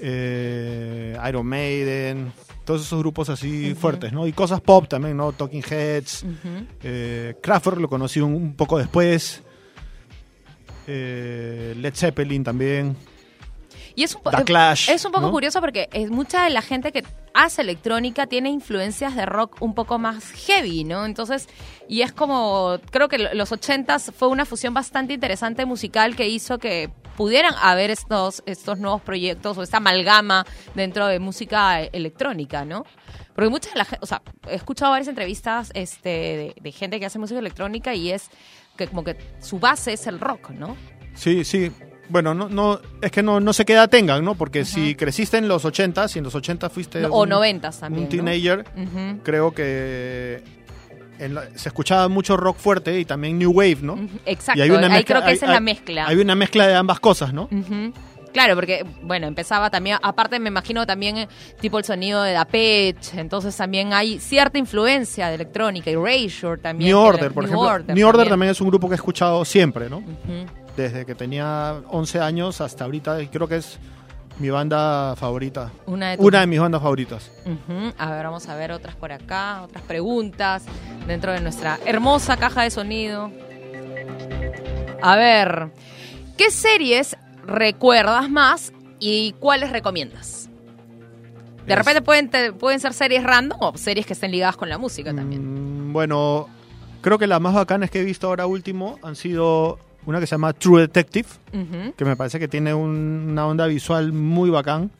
eh, 0.00 1.16
Iron 1.28 1.46
Maiden, 1.46 2.32
todos 2.64 2.80
esos 2.80 2.98
grupos 2.98 3.28
así 3.28 3.76
fuertes, 3.76 4.12
¿no? 4.12 4.26
Y 4.26 4.32
cosas 4.32 4.60
pop 4.60 4.88
también, 4.88 5.16
¿no? 5.16 5.30
Talking 5.30 5.62
Heads, 5.62 6.26
eh, 6.82 7.36
Kraftwerk 7.40 7.78
lo 7.78 7.88
conocí 7.88 8.18
un, 8.18 8.34
un 8.34 8.54
poco 8.54 8.78
después, 8.78 9.44
eh, 10.86 11.74
Led 11.76 11.94
Zeppelin 11.94 12.42
también, 12.44 12.96
Y 13.94 14.04
es 14.04 14.14
un, 14.14 14.22
po- 14.22 14.30
The 14.30 14.44
Clash, 14.44 14.88
es 14.90 15.04
un 15.04 15.12
poco 15.12 15.26
¿no? 15.26 15.32
curioso 15.32 15.60
porque 15.60 15.88
es 15.92 16.10
mucha 16.10 16.44
de 16.44 16.50
la 16.50 16.62
gente 16.62 16.92
que 16.92 17.04
hace 17.34 17.62
electrónica 17.62 18.26
tiene 18.26 18.50
influencias 18.50 19.14
de 19.16 19.26
rock 19.26 19.56
un 19.60 19.74
poco 19.74 19.98
más 19.98 20.30
heavy, 20.32 20.84
¿no? 20.84 21.04
Entonces, 21.06 21.48
y 21.88 22.02
es 22.02 22.12
como, 22.12 22.78
creo 22.90 23.08
que 23.08 23.18
lo- 23.18 23.34
los 23.34 23.52
ochentas 23.52 24.10
fue 24.16 24.28
una 24.28 24.44
fusión 24.44 24.72
bastante 24.74 25.12
interesante 25.14 25.64
musical 25.66 26.16
que 26.16 26.28
hizo 26.28 26.58
que 26.58 26.90
pudieran 27.16 27.54
haber 27.60 27.90
estos, 27.90 28.42
estos 28.46 28.78
nuevos 28.78 29.02
proyectos 29.02 29.58
o 29.58 29.62
esta 29.62 29.76
amalgama 29.76 30.46
dentro 30.74 31.06
de 31.06 31.18
música 31.18 31.82
electrónica, 31.82 32.64
¿no? 32.64 32.84
Porque 33.34 33.50
mucha 33.50 33.70
de 33.70 33.76
la 33.76 33.84
gente, 33.84 34.00
o 34.02 34.06
sea, 34.06 34.22
he 34.48 34.54
escuchado 34.54 34.90
varias 34.90 35.08
entrevistas 35.08 35.70
este, 35.74 36.08
de, 36.08 36.54
de 36.60 36.72
gente 36.72 36.98
que 37.00 37.06
hace 37.06 37.18
música 37.18 37.38
electrónica 37.40 37.94
y 37.94 38.10
es 38.10 38.28
que 38.76 38.86
como 38.88 39.04
que 39.04 39.16
su 39.40 39.58
base 39.58 39.92
es 39.92 40.06
el 40.06 40.18
rock, 40.20 40.50
¿no? 40.50 40.76
Sí, 41.14 41.44
sí. 41.44 41.70
Bueno, 42.08 42.34
no, 42.34 42.48
no, 42.48 42.80
es 43.00 43.10
que 43.10 43.22
no, 43.22 43.40
no 43.40 43.52
se 43.52 43.64
queda 43.64 43.88
tengan, 43.88 44.24
¿no? 44.24 44.34
Porque 44.34 44.64
si 44.64 44.94
creciste 44.94 45.38
en 45.38 45.48
los 45.48 45.64
80 45.64 46.08
si 46.08 46.18
en 46.18 46.24
los 46.24 46.34
80 46.34 46.68
fuiste 46.68 47.04
o 47.06 47.22
un- 47.22 47.28
noventas 47.28 47.80
también. 47.80 48.00
un 48.04 48.04
¿no? 48.04 48.10
teenager, 48.24 48.64
creo 49.22 49.52
que 49.52 50.42
en 51.18 51.34
la- 51.34 51.48
se 51.56 51.68
escuchaba 51.68 52.08
mucho 52.08 52.36
rock 52.36 52.58
fuerte 52.58 52.98
y 52.98 53.04
también 53.04 53.38
new 53.38 53.52
wave, 53.52 53.78
¿no? 53.82 53.98
Exacto, 54.26 54.58
Y 54.58 54.62
hay 54.62 54.70
una 54.70 54.92
ahí 54.94 55.04
creo 55.04 55.20
que 55.22 55.28
hay- 55.28 55.34
esa 55.36 55.46
es 55.46 55.52
la 55.52 55.60
mezcla. 55.60 56.06
Hay 56.06 56.16
una 56.16 56.34
mezcla 56.34 56.66
de 56.66 56.74
ambas 56.74 56.98
cosas, 57.00 57.32
¿no? 57.32 57.48
Claro, 58.32 58.54
porque, 58.54 58.84
bueno, 59.02 59.26
empezaba 59.26 59.70
también, 59.70 59.98
aparte 60.02 60.38
me 60.38 60.48
imagino 60.48 60.86
también 60.86 61.16
eh, 61.18 61.28
tipo 61.60 61.78
el 61.78 61.84
sonido 61.84 62.22
de 62.22 62.34
Pitch, 62.46 63.14
entonces 63.14 63.56
también 63.56 63.92
hay 63.92 64.18
cierta 64.18 64.58
influencia 64.58 65.28
de 65.28 65.34
electrónica, 65.34 65.90
y 65.90 65.94
Erasure 65.94 66.60
también. 66.60 66.90
New 66.90 66.98
Order, 66.98 67.32
por 67.32 67.44
New 67.44 67.52
ejemplo. 67.52 67.68
Order 67.70 67.96
New 67.96 68.08
Order 68.08 68.28
también 68.28 68.50
es 68.50 68.60
un 68.60 68.68
grupo 68.68 68.88
que 68.88 68.94
he 68.94 68.96
escuchado 68.96 69.44
siempre, 69.44 69.90
¿no? 69.90 70.02
Desde 70.76 71.04
que 71.04 71.14
tenía 71.14 71.82
11 71.88 72.20
años 72.20 72.60
hasta 72.60 72.84
ahorita, 72.84 73.18
creo 73.30 73.46
que 73.46 73.56
es 73.56 73.78
mi 74.38 74.48
banda 74.48 75.14
favorita. 75.16 75.70
Una 75.86 76.16
de 76.16 76.22
Una 76.22 76.40
de 76.40 76.46
mis 76.46 76.58
bandas 76.58 76.80
favoritas. 76.80 77.30
Ujú. 77.44 77.92
A 77.98 78.10
ver, 78.10 78.24
vamos 78.24 78.48
a 78.48 78.56
ver 78.56 78.72
otras 78.72 78.96
por 78.96 79.12
acá, 79.12 79.62
otras 79.62 79.82
preguntas 79.84 80.64
dentro 81.06 81.32
de 81.32 81.40
nuestra 81.40 81.78
hermosa 81.84 82.38
caja 82.38 82.62
de 82.62 82.70
sonido. 82.70 83.30
A 85.02 85.16
ver, 85.16 85.68
¿qué 86.38 86.50
series 86.50 87.16
recuerdas 87.46 88.30
más 88.30 88.72
y 88.98 89.32
cuáles 89.40 89.70
recomiendas? 89.70 90.48
De 91.66 91.72
Es- 91.72 91.78
repente 91.78 92.02
pueden, 92.02 92.28
te- 92.28 92.52
pueden 92.52 92.80
ser 92.80 92.92
series 92.92 93.22
random 93.22 93.58
o 93.60 93.76
series 93.76 94.06
que 94.06 94.12
estén 94.14 94.30
ligadas 94.32 94.56
con 94.56 94.68
la 94.68 94.78
música 94.78 95.14
también. 95.14 95.88
Mm, 95.88 95.92
bueno, 95.92 96.48
creo 97.00 97.18
que 97.18 97.26
las 97.26 97.40
más 97.40 97.54
bacanas 97.54 97.90
que 97.90 98.00
he 98.00 98.04
visto 98.04 98.26
ahora 98.26 98.46
último 98.46 98.98
han 99.02 99.14
sido 99.16 99.78
una 100.04 100.18
que 100.18 100.26
se 100.26 100.32
llama 100.34 100.52
True 100.52 100.80
Detective, 100.82 101.28
que 101.96 102.04
me 102.04 102.16
parece 102.16 102.40
que 102.40 102.48
tiene 102.48 102.74
un- 102.74 103.28
una 103.30 103.46
onda 103.46 103.66
visual 103.66 104.12
muy 104.12 104.50
bacán. 104.50 104.90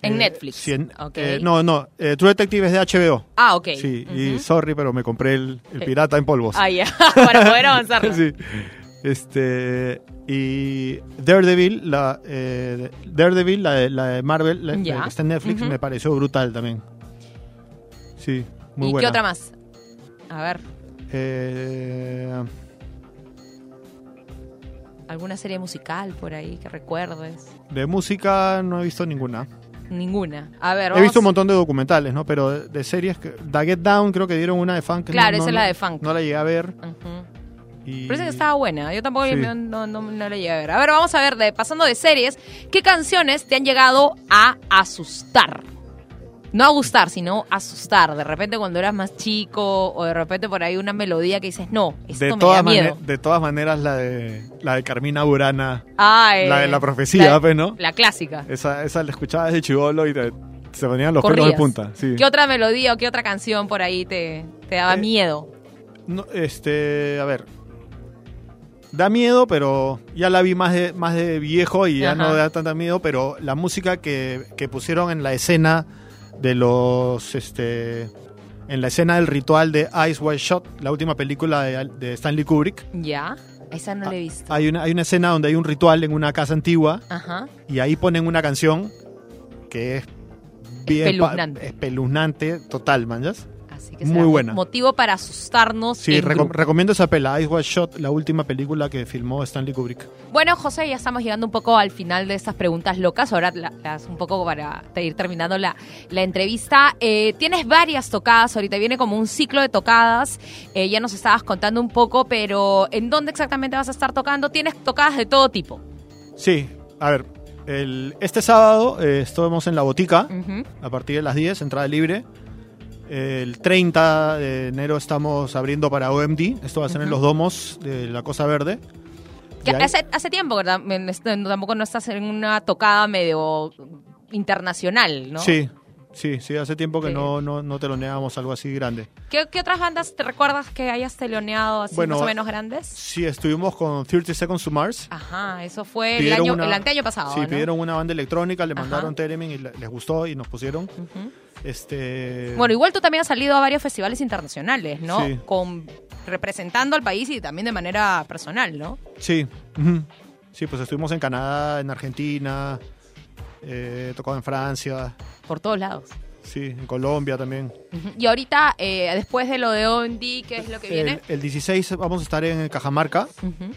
En 0.00 0.14
Eh, 0.14 0.16
Netflix. 0.16 0.54
sí, 0.56 0.72
en- 0.72 0.92
Ok. 0.98 1.18
eh, 1.18 1.38
no, 1.42 1.62
no, 1.62 1.88
eh, 1.98 2.14
True 2.16 2.30
Detective 2.30 2.66
es 2.68 2.72
de 2.72 2.78
HBO. 2.78 3.24
Ah, 3.36 3.56
ok. 3.56 3.68
Sí, 3.76 4.06
y 4.14 4.38
sorry, 4.38 4.74
pero 4.74 4.92
me 4.92 5.02
compré 5.02 5.34
el, 5.34 5.60
el 5.72 5.80
pirata 5.84 6.16
en 6.16 6.24
polvos. 6.24 6.54
Ah, 6.58 6.70
ya, 6.70 6.84
para 7.14 7.44
poder 7.44 7.66
avanzar. 7.66 8.00
sí. 8.14 8.32
Este, 9.02 10.02
y 10.26 10.98
Daredevil, 11.22 11.88
la, 11.90 12.20
eh, 12.24 12.90
Daredevil, 13.06 13.62
la 13.62 13.72
de, 13.74 13.90
la 13.90 14.06
de 14.08 14.22
Marvel, 14.22 14.66
la, 14.66 14.76
que 14.76 15.08
está 15.08 15.22
en 15.22 15.28
Netflix, 15.28 15.60
me 15.62 15.78
pareció 15.78 16.14
brutal 16.14 16.52
también. 16.52 16.82
Sí, 18.16 18.44
muy 18.76 18.88
¿Y 18.88 18.92
buena. 18.92 19.06
qué 19.06 19.10
otra 19.10 19.22
más? 19.22 19.52
A 20.28 20.42
ver, 20.42 20.60
Eh, 21.12 22.44
¿alguna 25.08 25.36
serie 25.36 25.58
musical 25.58 26.12
por 26.20 26.34
ahí 26.34 26.58
que 26.58 26.68
recuerdes? 26.68 27.46
de 27.70 27.86
música 27.86 28.62
no 28.62 28.80
he 28.80 28.84
visto 28.84 29.06
ninguna. 29.06 29.46
Ninguna. 29.90 30.50
A 30.60 30.74
ver, 30.74 30.92
He 30.96 31.00
visto 31.00 31.20
un 31.20 31.24
montón 31.24 31.46
de 31.46 31.54
documentales, 31.54 32.12
¿no? 32.12 32.26
Pero 32.26 32.50
de, 32.50 32.68
de 32.68 32.84
series, 32.84 33.16
que, 33.16 33.30
The 33.30 33.64
Get 33.64 33.78
Down 33.78 34.12
creo 34.12 34.26
que 34.26 34.36
dieron 34.36 34.58
una 34.58 34.74
de 34.74 34.82
funk. 34.82 35.06
Claro, 35.08 35.38
no, 35.38 35.42
esa 35.44 35.48
es 35.50 35.54
la 35.54 35.64
de 35.64 35.72
funk. 35.72 36.02
No 36.02 36.12
la 36.12 36.20
llegué 36.20 36.36
a 36.36 36.42
ver. 36.42 36.74
Y... 37.88 38.06
Parece 38.06 38.24
que 38.24 38.30
estaba 38.30 38.54
buena. 38.54 38.92
Yo 38.92 39.02
tampoco 39.02 39.26
Sí. 39.26 39.34
no, 39.36 39.54
no, 39.54 39.86
no, 39.86 40.02
no 40.02 40.28
la 40.28 40.36
llegué 40.36 40.50
a 40.50 40.56
ver. 40.58 40.70
A 40.70 40.78
ver, 40.78 40.90
vamos 40.90 41.14
a 41.14 41.20
ver, 41.20 41.36
de, 41.36 41.52
pasando 41.52 41.84
de 41.84 41.94
series, 41.94 42.38
¿qué 42.70 42.82
canciones 42.82 43.46
te 43.46 43.56
han 43.56 43.64
llegado 43.64 44.14
a 44.30 44.56
asustar? 44.70 45.62
No 46.50 46.64
a 46.64 46.68
gustar, 46.68 47.10
sino 47.10 47.44
asustar. 47.50 48.16
De 48.16 48.24
repente 48.24 48.56
cuando 48.56 48.78
eras 48.78 48.94
más 48.94 49.14
chico 49.16 49.92
o 49.92 50.04
de 50.04 50.14
repente 50.14 50.48
por 50.48 50.62
ahí 50.62 50.78
una 50.78 50.94
melodía 50.94 51.40
que 51.40 51.48
dices, 51.48 51.70
no, 51.70 51.94
esto 52.08 52.24
de 52.24 52.36
me 52.36 52.38
da 52.46 52.62
miedo. 52.62 52.96
de 53.02 53.18
todas 53.18 53.40
maneras, 53.40 53.78
la 53.78 53.96
de, 53.96 54.44
la 54.62 54.76
de 54.76 54.82
Carmina 54.82 55.24
Burana, 55.24 55.84
Ah, 55.98 56.32
eh, 56.38 56.48
la 56.48 56.60
de 56.60 56.68
la 56.68 56.80
profecía, 56.80 57.32
la- 57.32 57.40
pues, 57.40 57.54
¿no? 57.54 57.76
La 57.78 57.92
clásica. 57.92 58.46
Esa, 58.48 58.82
esa 58.84 59.02
la 59.02 59.10
escuchaba 59.10 59.44
desde 59.46 59.60
chivolo 59.60 60.06
y 60.06 60.14
te, 60.14 60.32
se 60.72 60.86
ponían 60.86 61.12
los 61.12 61.22
pelos 61.22 61.46
de 61.48 61.52
punta. 61.52 61.90
Sí. 61.92 62.14
¿Qué 62.16 62.24
otra 62.24 62.46
melodía 62.46 62.94
o 62.94 62.96
qué 62.96 63.06
otra 63.08 63.22
canción 63.22 63.68
por 63.68 63.82
ahí 63.82 64.06
te, 64.06 64.46
te 64.70 64.76
daba 64.76 64.94
Eh, 64.94 64.98
miedo? 64.98 65.48
No, 66.06 66.24
este, 66.32 67.18
a 67.20 67.26
ver. 67.26 67.44
Da 68.92 69.10
miedo, 69.10 69.46
pero 69.46 70.00
ya 70.16 70.30
la 70.30 70.40
vi 70.42 70.54
más 70.54 70.72
de, 70.72 70.92
más 70.94 71.14
de 71.14 71.38
viejo 71.38 71.86
y 71.86 71.98
ya 72.00 72.12
Ajá. 72.12 72.22
no 72.22 72.34
da 72.34 72.48
tanta 72.50 72.74
miedo, 72.74 73.00
pero 73.00 73.36
la 73.40 73.54
música 73.54 73.98
que, 73.98 74.44
que 74.56 74.68
pusieron 74.68 75.10
en 75.10 75.22
la 75.22 75.32
escena 75.34 75.86
de 76.40 76.54
los, 76.54 77.34
este, 77.34 78.08
en 78.68 78.80
la 78.80 78.88
escena 78.88 79.16
del 79.16 79.26
ritual 79.26 79.72
de 79.72 79.88
Ice 80.10 80.22
White 80.22 80.38
Shot, 80.42 80.80
la 80.80 80.90
última 80.90 81.16
película 81.16 81.62
de, 81.64 81.90
de 81.98 82.12
Stanley 82.14 82.44
Kubrick, 82.44 82.86
¿Ya? 82.94 83.36
Esa 83.70 83.94
no 83.94 84.06
la 84.06 84.16
he 84.16 84.20
visto. 84.20 84.50
hay 84.52 84.68
una, 84.68 84.82
hay 84.84 84.92
una 84.92 85.02
escena 85.02 85.28
donde 85.28 85.48
hay 85.48 85.54
un 85.54 85.64
ritual 85.64 86.02
en 86.02 86.12
una 86.14 86.32
casa 86.32 86.54
antigua 86.54 87.02
Ajá. 87.10 87.46
y 87.68 87.80
ahí 87.80 87.96
ponen 87.96 88.26
una 88.26 88.40
canción 88.40 88.90
que 89.68 89.98
es 89.98 90.04
bien 90.86 91.20
espeluznante 91.60 92.60
total, 92.70 93.06
manjas. 93.06 93.46
Así 93.78 93.96
que 93.96 94.04
Muy 94.04 94.24
buena. 94.26 94.52
motivo 94.52 94.92
para 94.92 95.14
asustarnos. 95.14 95.98
Sí, 95.98 96.20
recomiendo 96.20 96.92
esa 96.92 97.06
pela, 97.06 97.40
Ice 97.40 97.48
White 97.48 97.68
Shot, 97.68 97.98
la 97.98 98.10
última 98.10 98.44
película 98.44 98.90
que 98.90 99.06
filmó 99.06 99.42
Stanley 99.44 99.72
Kubrick. 99.72 100.06
Bueno, 100.32 100.56
José, 100.56 100.88
ya 100.88 100.96
estamos 100.96 101.22
llegando 101.22 101.46
un 101.46 101.52
poco 101.52 101.76
al 101.78 101.90
final 101.90 102.26
de 102.28 102.34
estas 102.34 102.54
preguntas 102.54 102.98
locas. 102.98 103.32
Ahora 103.32 103.50
la- 103.54 103.72
las 103.82 104.06
un 104.06 104.16
poco 104.16 104.44
para 104.44 104.82
ir 104.96 105.14
terminando 105.14 105.56
la, 105.58 105.76
la 106.10 106.22
entrevista. 106.22 106.96
Eh, 107.00 107.34
tienes 107.38 107.66
varias 107.66 108.10
tocadas, 108.10 108.54
ahorita 108.56 108.76
viene 108.78 108.98
como 108.98 109.16
un 109.16 109.26
ciclo 109.26 109.60
de 109.60 109.68
tocadas. 109.68 110.40
Eh, 110.74 110.88
ya 110.88 111.00
nos 111.00 111.12
estabas 111.14 111.42
contando 111.44 111.80
un 111.80 111.88
poco, 111.88 112.24
pero 112.26 112.88
¿en 112.90 113.08
dónde 113.10 113.30
exactamente 113.30 113.76
vas 113.76 113.88
a 113.88 113.92
estar 113.92 114.12
tocando? 114.12 114.50
Tienes 114.50 114.74
tocadas 114.82 115.16
de 115.16 115.24
todo 115.26 115.48
tipo. 115.48 115.80
Sí, 116.36 116.68
a 117.00 117.10
ver, 117.10 117.24
El, 117.66 118.16
este 118.20 118.40
sábado 118.40 118.98
eh, 119.02 119.20
estamos 119.20 119.66
en 119.66 119.74
la 119.74 119.82
botica 119.82 120.26
Ujú. 120.30 120.62
a 120.80 120.88
partir 120.90 121.16
de 121.16 121.22
las 121.22 121.34
10, 121.34 121.60
entrada 121.62 121.86
libre. 121.86 122.24
El 123.10 123.58
30 123.58 124.36
de 124.38 124.68
enero 124.68 124.96
estamos 124.96 125.56
abriendo 125.56 125.90
para 125.90 126.12
OMD. 126.12 126.56
Esto 126.64 126.80
va 126.80 126.86
a 126.86 126.88
ser 126.88 127.00
en 127.02 127.08
Ujú. 127.08 127.10
los 127.12 127.20
domos 127.22 127.78
de 127.82 128.06
la 128.08 128.22
Cosa 128.22 128.46
Verde. 128.46 128.78
Que 129.64 129.72
Y 129.72 129.74
ahí- 129.74 129.82
hace, 129.82 130.06
hace 130.12 130.30
tiempo, 130.30 130.56
¿verdad? 130.56 130.80
En 130.90 131.10
Tampoco 131.44 131.74
no 131.74 131.84
estás 131.84 132.08
en 132.08 132.22
una 132.24 132.60
tocada 132.60 133.06
medio 133.08 133.72
internacional, 134.32 135.32
¿no? 135.32 135.40
Sí, 135.40 135.68
sí, 136.12 136.38
sí. 136.40 136.56
Hace 136.56 136.76
tiempo 136.76 137.00
que 137.00 137.08
Sí. 137.08 137.14
no, 137.14 137.40
no, 137.40 137.62
no 137.62 137.78
teloneábamos 137.78 138.36
algo 138.38 138.52
así 138.52 138.72
grande. 138.72 139.08
¿Qué, 139.30 139.46
qué 139.50 139.60
otras 139.60 139.78
bandas 139.80 140.14
te 140.14 140.22
recuerdas 140.22 140.68
que 140.70 140.90
hayas 140.90 141.16
teloneado 141.16 141.82
así 141.82 141.96
Bueno, 141.96 142.14
más 142.16 142.22
o 142.22 142.26
menos 142.26 142.46
grandes? 142.46 142.86
Sí, 142.86 143.24
estuvimos 143.24 143.74
con 143.74 144.04
30 144.06 144.32
Seconds 144.34 144.62
to 144.64 144.70
Mars. 144.70 145.06
Ajá, 145.10 145.64
eso 145.64 145.84
fue 145.84 146.18
el, 146.18 146.32
año, 146.32 146.52
una- 146.54 146.66
el 146.66 146.72
anteaño 146.72 147.02
pasado, 147.02 147.34
Sí, 147.34 147.40
¿no? 147.40 147.48
pidieron 147.48 147.78
una 147.80 147.94
banda 147.96 148.12
electrónica, 148.12 148.64
le 148.66 148.72
Ajá. 148.74 148.82
mandaron 148.82 149.14
Theremin 149.14 149.50
y 149.50 149.58
le- 149.58 149.72
les 149.78 149.88
gustó 149.88 150.26
y 150.26 150.36
nos 150.36 150.46
pusieron. 150.48 150.84
Ujú. 150.84 151.30
Este, 151.64 152.54
Bueno, 152.56 152.72
igual 152.72 152.92
tú 152.92 153.00
también 153.00 153.20
has 153.22 153.26
salido 153.26 153.56
a 153.56 153.60
varios 153.60 153.82
festivales 153.82 154.20
internacionales, 154.20 155.00
¿no? 155.00 155.26
Sí. 155.26 155.38
Con 155.44 155.86
representando 156.26 156.94
al 156.94 157.02
país 157.02 157.28
y 157.30 157.40
también 157.40 157.64
de 157.66 157.72
manera 157.72 158.24
personal, 158.28 158.78
¿no? 158.78 158.98
Sí, 159.18 159.46
sí, 160.52 160.66
pues 160.66 160.82
estuvimos 160.82 161.10
en 161.12 161.18
Canadá, 161.20 161.80
en 161.80 161.90
Argentina, 161.90 162.78
eh, 163.62 164.12
tocado 164.14 164.36
en 164.36 164.42
Francia, 164.42 165.14
Por 165.46 165.58
todos 165.58 165.78
lados. 165.78 166.04
sí, 166.42 166.66
en 166.66 166.86
Colombia 166.86 167.38
también. 167.38 167.72
Y 168.18 168.26
ahorita, 168.26 168.74
eh, 168.78 169.10
después 169.14 169.48
de 169.48 169.56
lo 169.58 169.70
de 169.70 169.86
OND, 169.86 170.20
¿qué 170.20 170.58
es 170.58 170.68
lo 170.68 170.80
que 170.80 170.90
viene? 170.90 171.20
El, 171.28 171.34
el 171.36 171.40
16 171.40 171.96
vamos 171.96 172.20
a 172.20 172.22
estar 172.24 172.44
en 172.44 172.68
Cajamarca. 172.68 173.26
Ujú. 173.42 173.72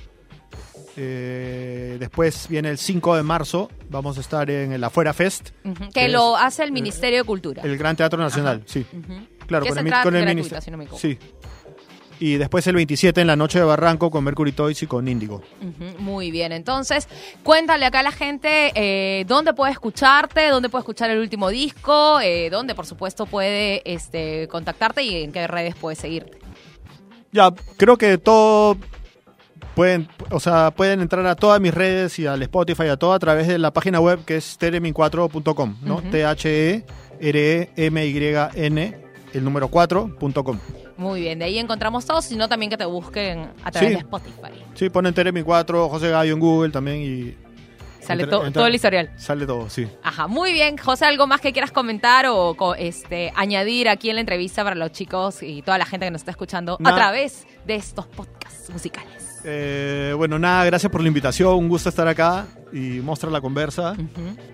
Eh, 0.98 1.98
después 2.00 2.48
viene 2.50 2.70
el 2.70 2.78
5 2.78 3.16
de 3.16 3.24
marzo, 3.24 3.70
vamos 3.90 4.18
a 4.18 4.22
estar 4.22 4.50
en 4.50 4.72
el 4.74 4.84
Afuera 4.84 5.14
Fest, 5.14 5.50
que 5.64 5.90
Que 5.94 6.10
lo 6.10 6.36
es, 6.38 6.44
hace 6.44 6.64
el 6.64 6.72
Ministerio 6.72 7.20
de 7.20 7.24
Cultura. 7.24 7.62
el 7.64 7.78
Gran 7.78 7.96
Teatro 7.96 8.20
Nacional, 8.20 8.64
sí. 8.66 8.86
Claro, 9.48 9.66
con 9.66 9.78
el, 9.78 9.94
con 10.04 10.16
el 10.16 10.26
ministerio. 10.26 10.62
si 10.62 10.72
no. 10.72 10.98
Sí. 10.98 11.18
Y 12.22 12.36
después 12.36 12.68
el 12.68 12.76
27 12.76 13.20
en 13.20 13.26
la 13.26 13.36
noche 13.36 13.58
de 13.58 13.66
Barranco 13.66 14.12
con 14.12 14.24
Mercury 14.24 14.52
Toys 14.52 14.84
y 14.84 14.86
con 14.86 15.08
Índigo. 15.08 15.42
Muy 15.98 16.30
bien, 16.30 16.52
entonces 16.52 17.08
cuéntale 17.42 17.84
acá 17.84 18.02
a 18.02 18.04
la 18.04 18.12
gente 18.12 18.72
eh, 18.76 19.26
dónde 19.26 19.56
puede 19.56 19.72
escucharte, 19.72 20.50
dónde 20.50 20.70
puede 20.70 20.82
escuchar 20.82 21.10
el 21.10 21.18
último 21.18 21.50
disco, 21.50 22.20
eh, 22.22 22.52
dónde 22.52 22.76
por 22.76 22.86
supuesto 22.86 23.26
puede 23.26 23.82
este, 23.92 24.48
contactarte 24.50 25.02
y 25.02 25.24
en 25.24 25.32
qué 25.32 25.48
redes 25.48 25.74
puede 25.76 25.96
seguirte. 25.96 26.38
Ya, 27.32 27.50
creo 27.78 27.98
que 27.98 28.20
todo 28.20 28.78
pueden, 29.76 30.08
o 30.30 30.40
sea, 30.40 30.72
pueden 30.72 31.02
entrar 31.02 31.26
a 31.28 31.36
todas 31.36 31.60
mis 31.62 31.74
redes 31.74 32.18
y 32.20 32.28
al 32.28 32.42
Spotify, 32.44 32.88
a 32.88 32.98
todo 32.98 33.14
a 33.14 33.20
través 33.20 33.48
de 33.48 33.58
la 33.58 33.72
página 33.72 34.00
web 34.00 34.24
que 34.26 34.38
es 34.38 34.60
teremin4.com, 34.60 35.76
¿no? 35.82 35.96
Ujú. 35.96 36.10
T 36.10 36.26
H 36.26 36.50
E 36.76 36.86
R 37.20 37.40
E 37.76 37.86
M 37.86 38.06
Y 38.06 38.18
N 38.56 38.98
el 39.34 39.44
número 39.44 39.70
4.com. 39.70 40.60
Muy 40.98 41.22
bien, 41.22 41.40
de 41.40 41.46
ahí 41.46 41.58
encontramos 41.58 42.06
todos, 42.06 42.26
sino 42.26 42.48
también 42.50 42.70
que 42.70 42.78
te 42.78 42.86
busquen 42.86 43.50
a 43.64 43.72
través 43.72 43.90
Sí. 43.90 43.94
de 43.96 44.00
Spotify. 44.02 44.64
Sí, 44.76 44.90
ponen 44.90 45.14
Teremin 45.14 45.44
4, 45.44 45.90
José 45.90 46.10
Gallo 46.10 46.34
en 46.34 46.40
Google 46.40 46.72
también 46.72 46.98
y 47.02 47.36
Sale 48.02 48.24
Entra- 48.24 48.30
to- 48.40 48.46
entra- 48.48 48.60
todo 48.62 48.66
el 48.68 48.74
historial. 48.76 49.12
sale 49.16 49.46
todo, 49.46 49.70
sí. 49.70 49.88
Ajá, 50.04 50.26
muy 50.28 50.54
bien. 50.54 50.76
José, 50.76 51.06
¿algo 51.06 51.28
más 51.28 51.40
que 51.40 51.54
quieras 51.54 51.72
comentar 51.72 52.26
o 52.28 52.56
este, 52.76 53.32
añadir 53.36 53.88
aquí 53.88 54.10
en 54.10 54.16
la 54.16 54.22
entrevista 54.22 54.64
para 54.64 54.76
los 54.76 54.92
chicos 54.92 55.44
y 55.44 55.62
toda 55.62 55.78
la 55.78 55.86
gente 55.86 56.08
que 56.08 56.12
nos 56.12 56.22
está 56.22 56.32
escuchando 56.32 56.78
a 56.84 56.96
través 56.96 57.46
de 57.68 57.76
estos 57.76 58.08
podcasts 58.08 58.72
musicales? 58.72 59.31
Eh, 59.44 60.14
bueno, 60.16 60.38
nada, 60.38 60.66
gracias 60.66 60.92
por 60.92 61.02
la 61.02 61.08
invitación, 61.08 61.56
un 61.56 61.70
gusto 61.70 61.90
estar 61.90 62.08
acá 62.08 62.46
y 62.72 63.00
mostrar 63.00 63.32
la 63.32 63.42
conversa 63.42 63.96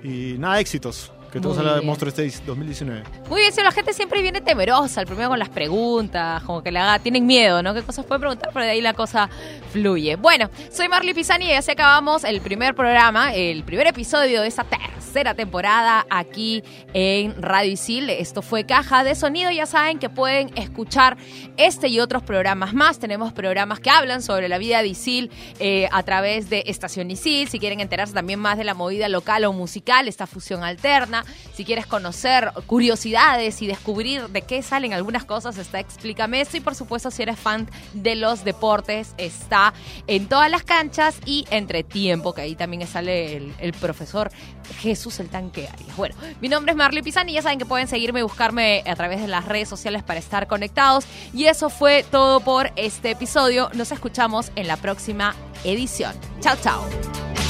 y 0.03 0.35
nada, 0.37 0.59
éxitos. 0.59 1.11
Que 1.41 1.47
Muy 1.47 1.55
salga 1.55 1.75
de. 1.75 1.81
Monstruo 1.81 2.09
Stage 2.09 2.43
2019. 2.45 3.03
Muy 3.29 3.41
bien, 3.41 3.53
si 3.53 3.61
la 3.61 3.71
gente 3.71 3.93
siempre 3.93 4.21
viene 4.21 4.41
temerosa, 4.41 5.01
el 5.01 5.07
primero 5.07 5.29
con 5.29 5.39
las 5.39 5.49
preguntas, 5.49 6.43
como 6.43 6.63
que 6.63 6.71
le 6.71 6.79
haga, 6.79 6.99
tienen 6.99 7.25
miedo, 7.25 7.61
¿no? 7.61 7.73
¿Qué 7.73 7.83
cosas 7.83 8.05
pueden 8.05 8.21
preguntar? 8.21 8.49
Pero 8.53 8.65
de 8.65 8.71
ahí 8.71 8.81
la 8.81 8.93
cosa 8.93 9.29
fluye. 9.71 10.15
Bueno, 10.15 10.49
soy 10.71 10.87
Marley 10.87 11.13
Pisani 11.13 11.45
y 11.45 11.51
así 11.53 11.71
acabamos 11.71 12.23
el 12.23 12.41
primer 12.41 12.75
programa, 12.75 13.33
el 13.33 13.63
primer 13.63 13.87
episodio 13.87 14.41
de 14.41 14.47
esta 14.47 14.63
tercera 14.63 15.33
temporada 15.35 16.05
aquí 16.09 16.63
en 16.93 17.41
Radio 17.41 17.71
Isil. 17.71 18.09
Esto 18.09 18.41
fue 18.41 18.65
Caja 18.65 19.03
de 19.03 19.15
Sonido. 19.15 19.51
Ya 19.51 19.65
saben 19.65 19.99
que 19.99 20.09
pueden 20.09 20.51
escuchar 20.55 21.17
este 21.57 21.87
y 21.87 21.99
otros 21.99 22.23
programas 22.23 22.73
más. 22.73 22.99
Tenemos 22.99 23.33
programas 23.33 23.79
que 23.79 23.89
hablan 23.89 24.21
sobre 24.21 24.49
la 24.49 24.57
vida 24.57 24.81
de 24.81 24.89
Isil 24.89 25.31
eh, 25.59 25.87
a 25.91 26.03
través 26.03 26.49
de 26.49 26.63
Estación 26.67 27.09
Isil. 27.11 27.47
Si 27.47 27.59
quieren 27.59 27.79
enterarse 27.79 28.13
también 28.13 28.39
más 28.39 28.57
de 28.57 28.63
la 28.63 28.73
movida 28.73 29.09
local 29.09 29.45
o 29.45 29.53
musical, 29.53 30.07
esta 30.07 30.27
fusión 30.27 30.63
alterna. 30.63 31.25
Si 31.53 31.65
quieres 31.65 31.87
conocer 31.87 32.51
curiosidades 32.67 33.61
y 33.61 33.67
descubrir 33.67 34.27
de 34.27 34.41
qué 34.43 34.61
salen 34.61 34.93
algunas 34.93 35.25
cosas, 35.25 35.57
está 35.57 35.79
Explícame 35.79 36.41
eso. 36.41 36.57
Y 36.57 36.59
por 36.59 36.75
supuesto, 36.75 37.11
si 37.11 37.23
eres 37.23 37.39
fan 37.39 37.69
de 37.93 38.15
los 38.15 38.43
deportes, 38.43 39.13
está 39.17 39.73
en 40.07 40.27
todas 40.27 40.51
las 40.51 40.63
canchas 40.63 41.17
y 41.25 41.45
entre 41.49 41.83
tiempo, 41.83 42.33
que 42.33 42.41
ahí 42.41 42.55
también 42.55 42.85
sale 42.87 43.37
el, 43.37 43.73
profesor 43.73 44.31
Jesús 44.79 45.19
el 45.19 45.29
Tanque 45.29 45.67
Arias. 45.67 45.95
Bueno, 45.95 46.15
mi 46.41 46.49
nombre 46.49 46.71
es 46.71 46.77
Marley 46.77 47.01
Pisani 47.01 47.31
y 47.31 47.35
ya 47.35 47.41
saben 47.41 47.59
que 47.59 47.65
pueden 47.65 47.87
seguirme 47.87 48.19
y 48.19 48.23
buscarme 48.23 48.83
a 48.85 48.95
través 48.95 49.21
de 49.21 49.27
las 49.27 49.45
redes 49.45 49.69
sociales 49.69 50.03
para 50.03 50.19
estar 50.19 50.47
conectados. 50.47 51.05
Y 51.33 51.45
eso 51.45 51.69
fue 51.69 52.03
todo 52.09 52.39
por 52.39 52.71
este 52.75 53.11
episodio. 53.11 53.69
Nos 53.73 53.91
escuchamos 53.91 54.51
en 54.55 54.67
la 54.67 54.77
próxima 54.77 55.35
edición. 55.63 56.13
Chao, 56.41 56.55
chao. 56.61 57.46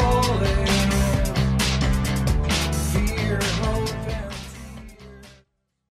falling. 0.00 0.59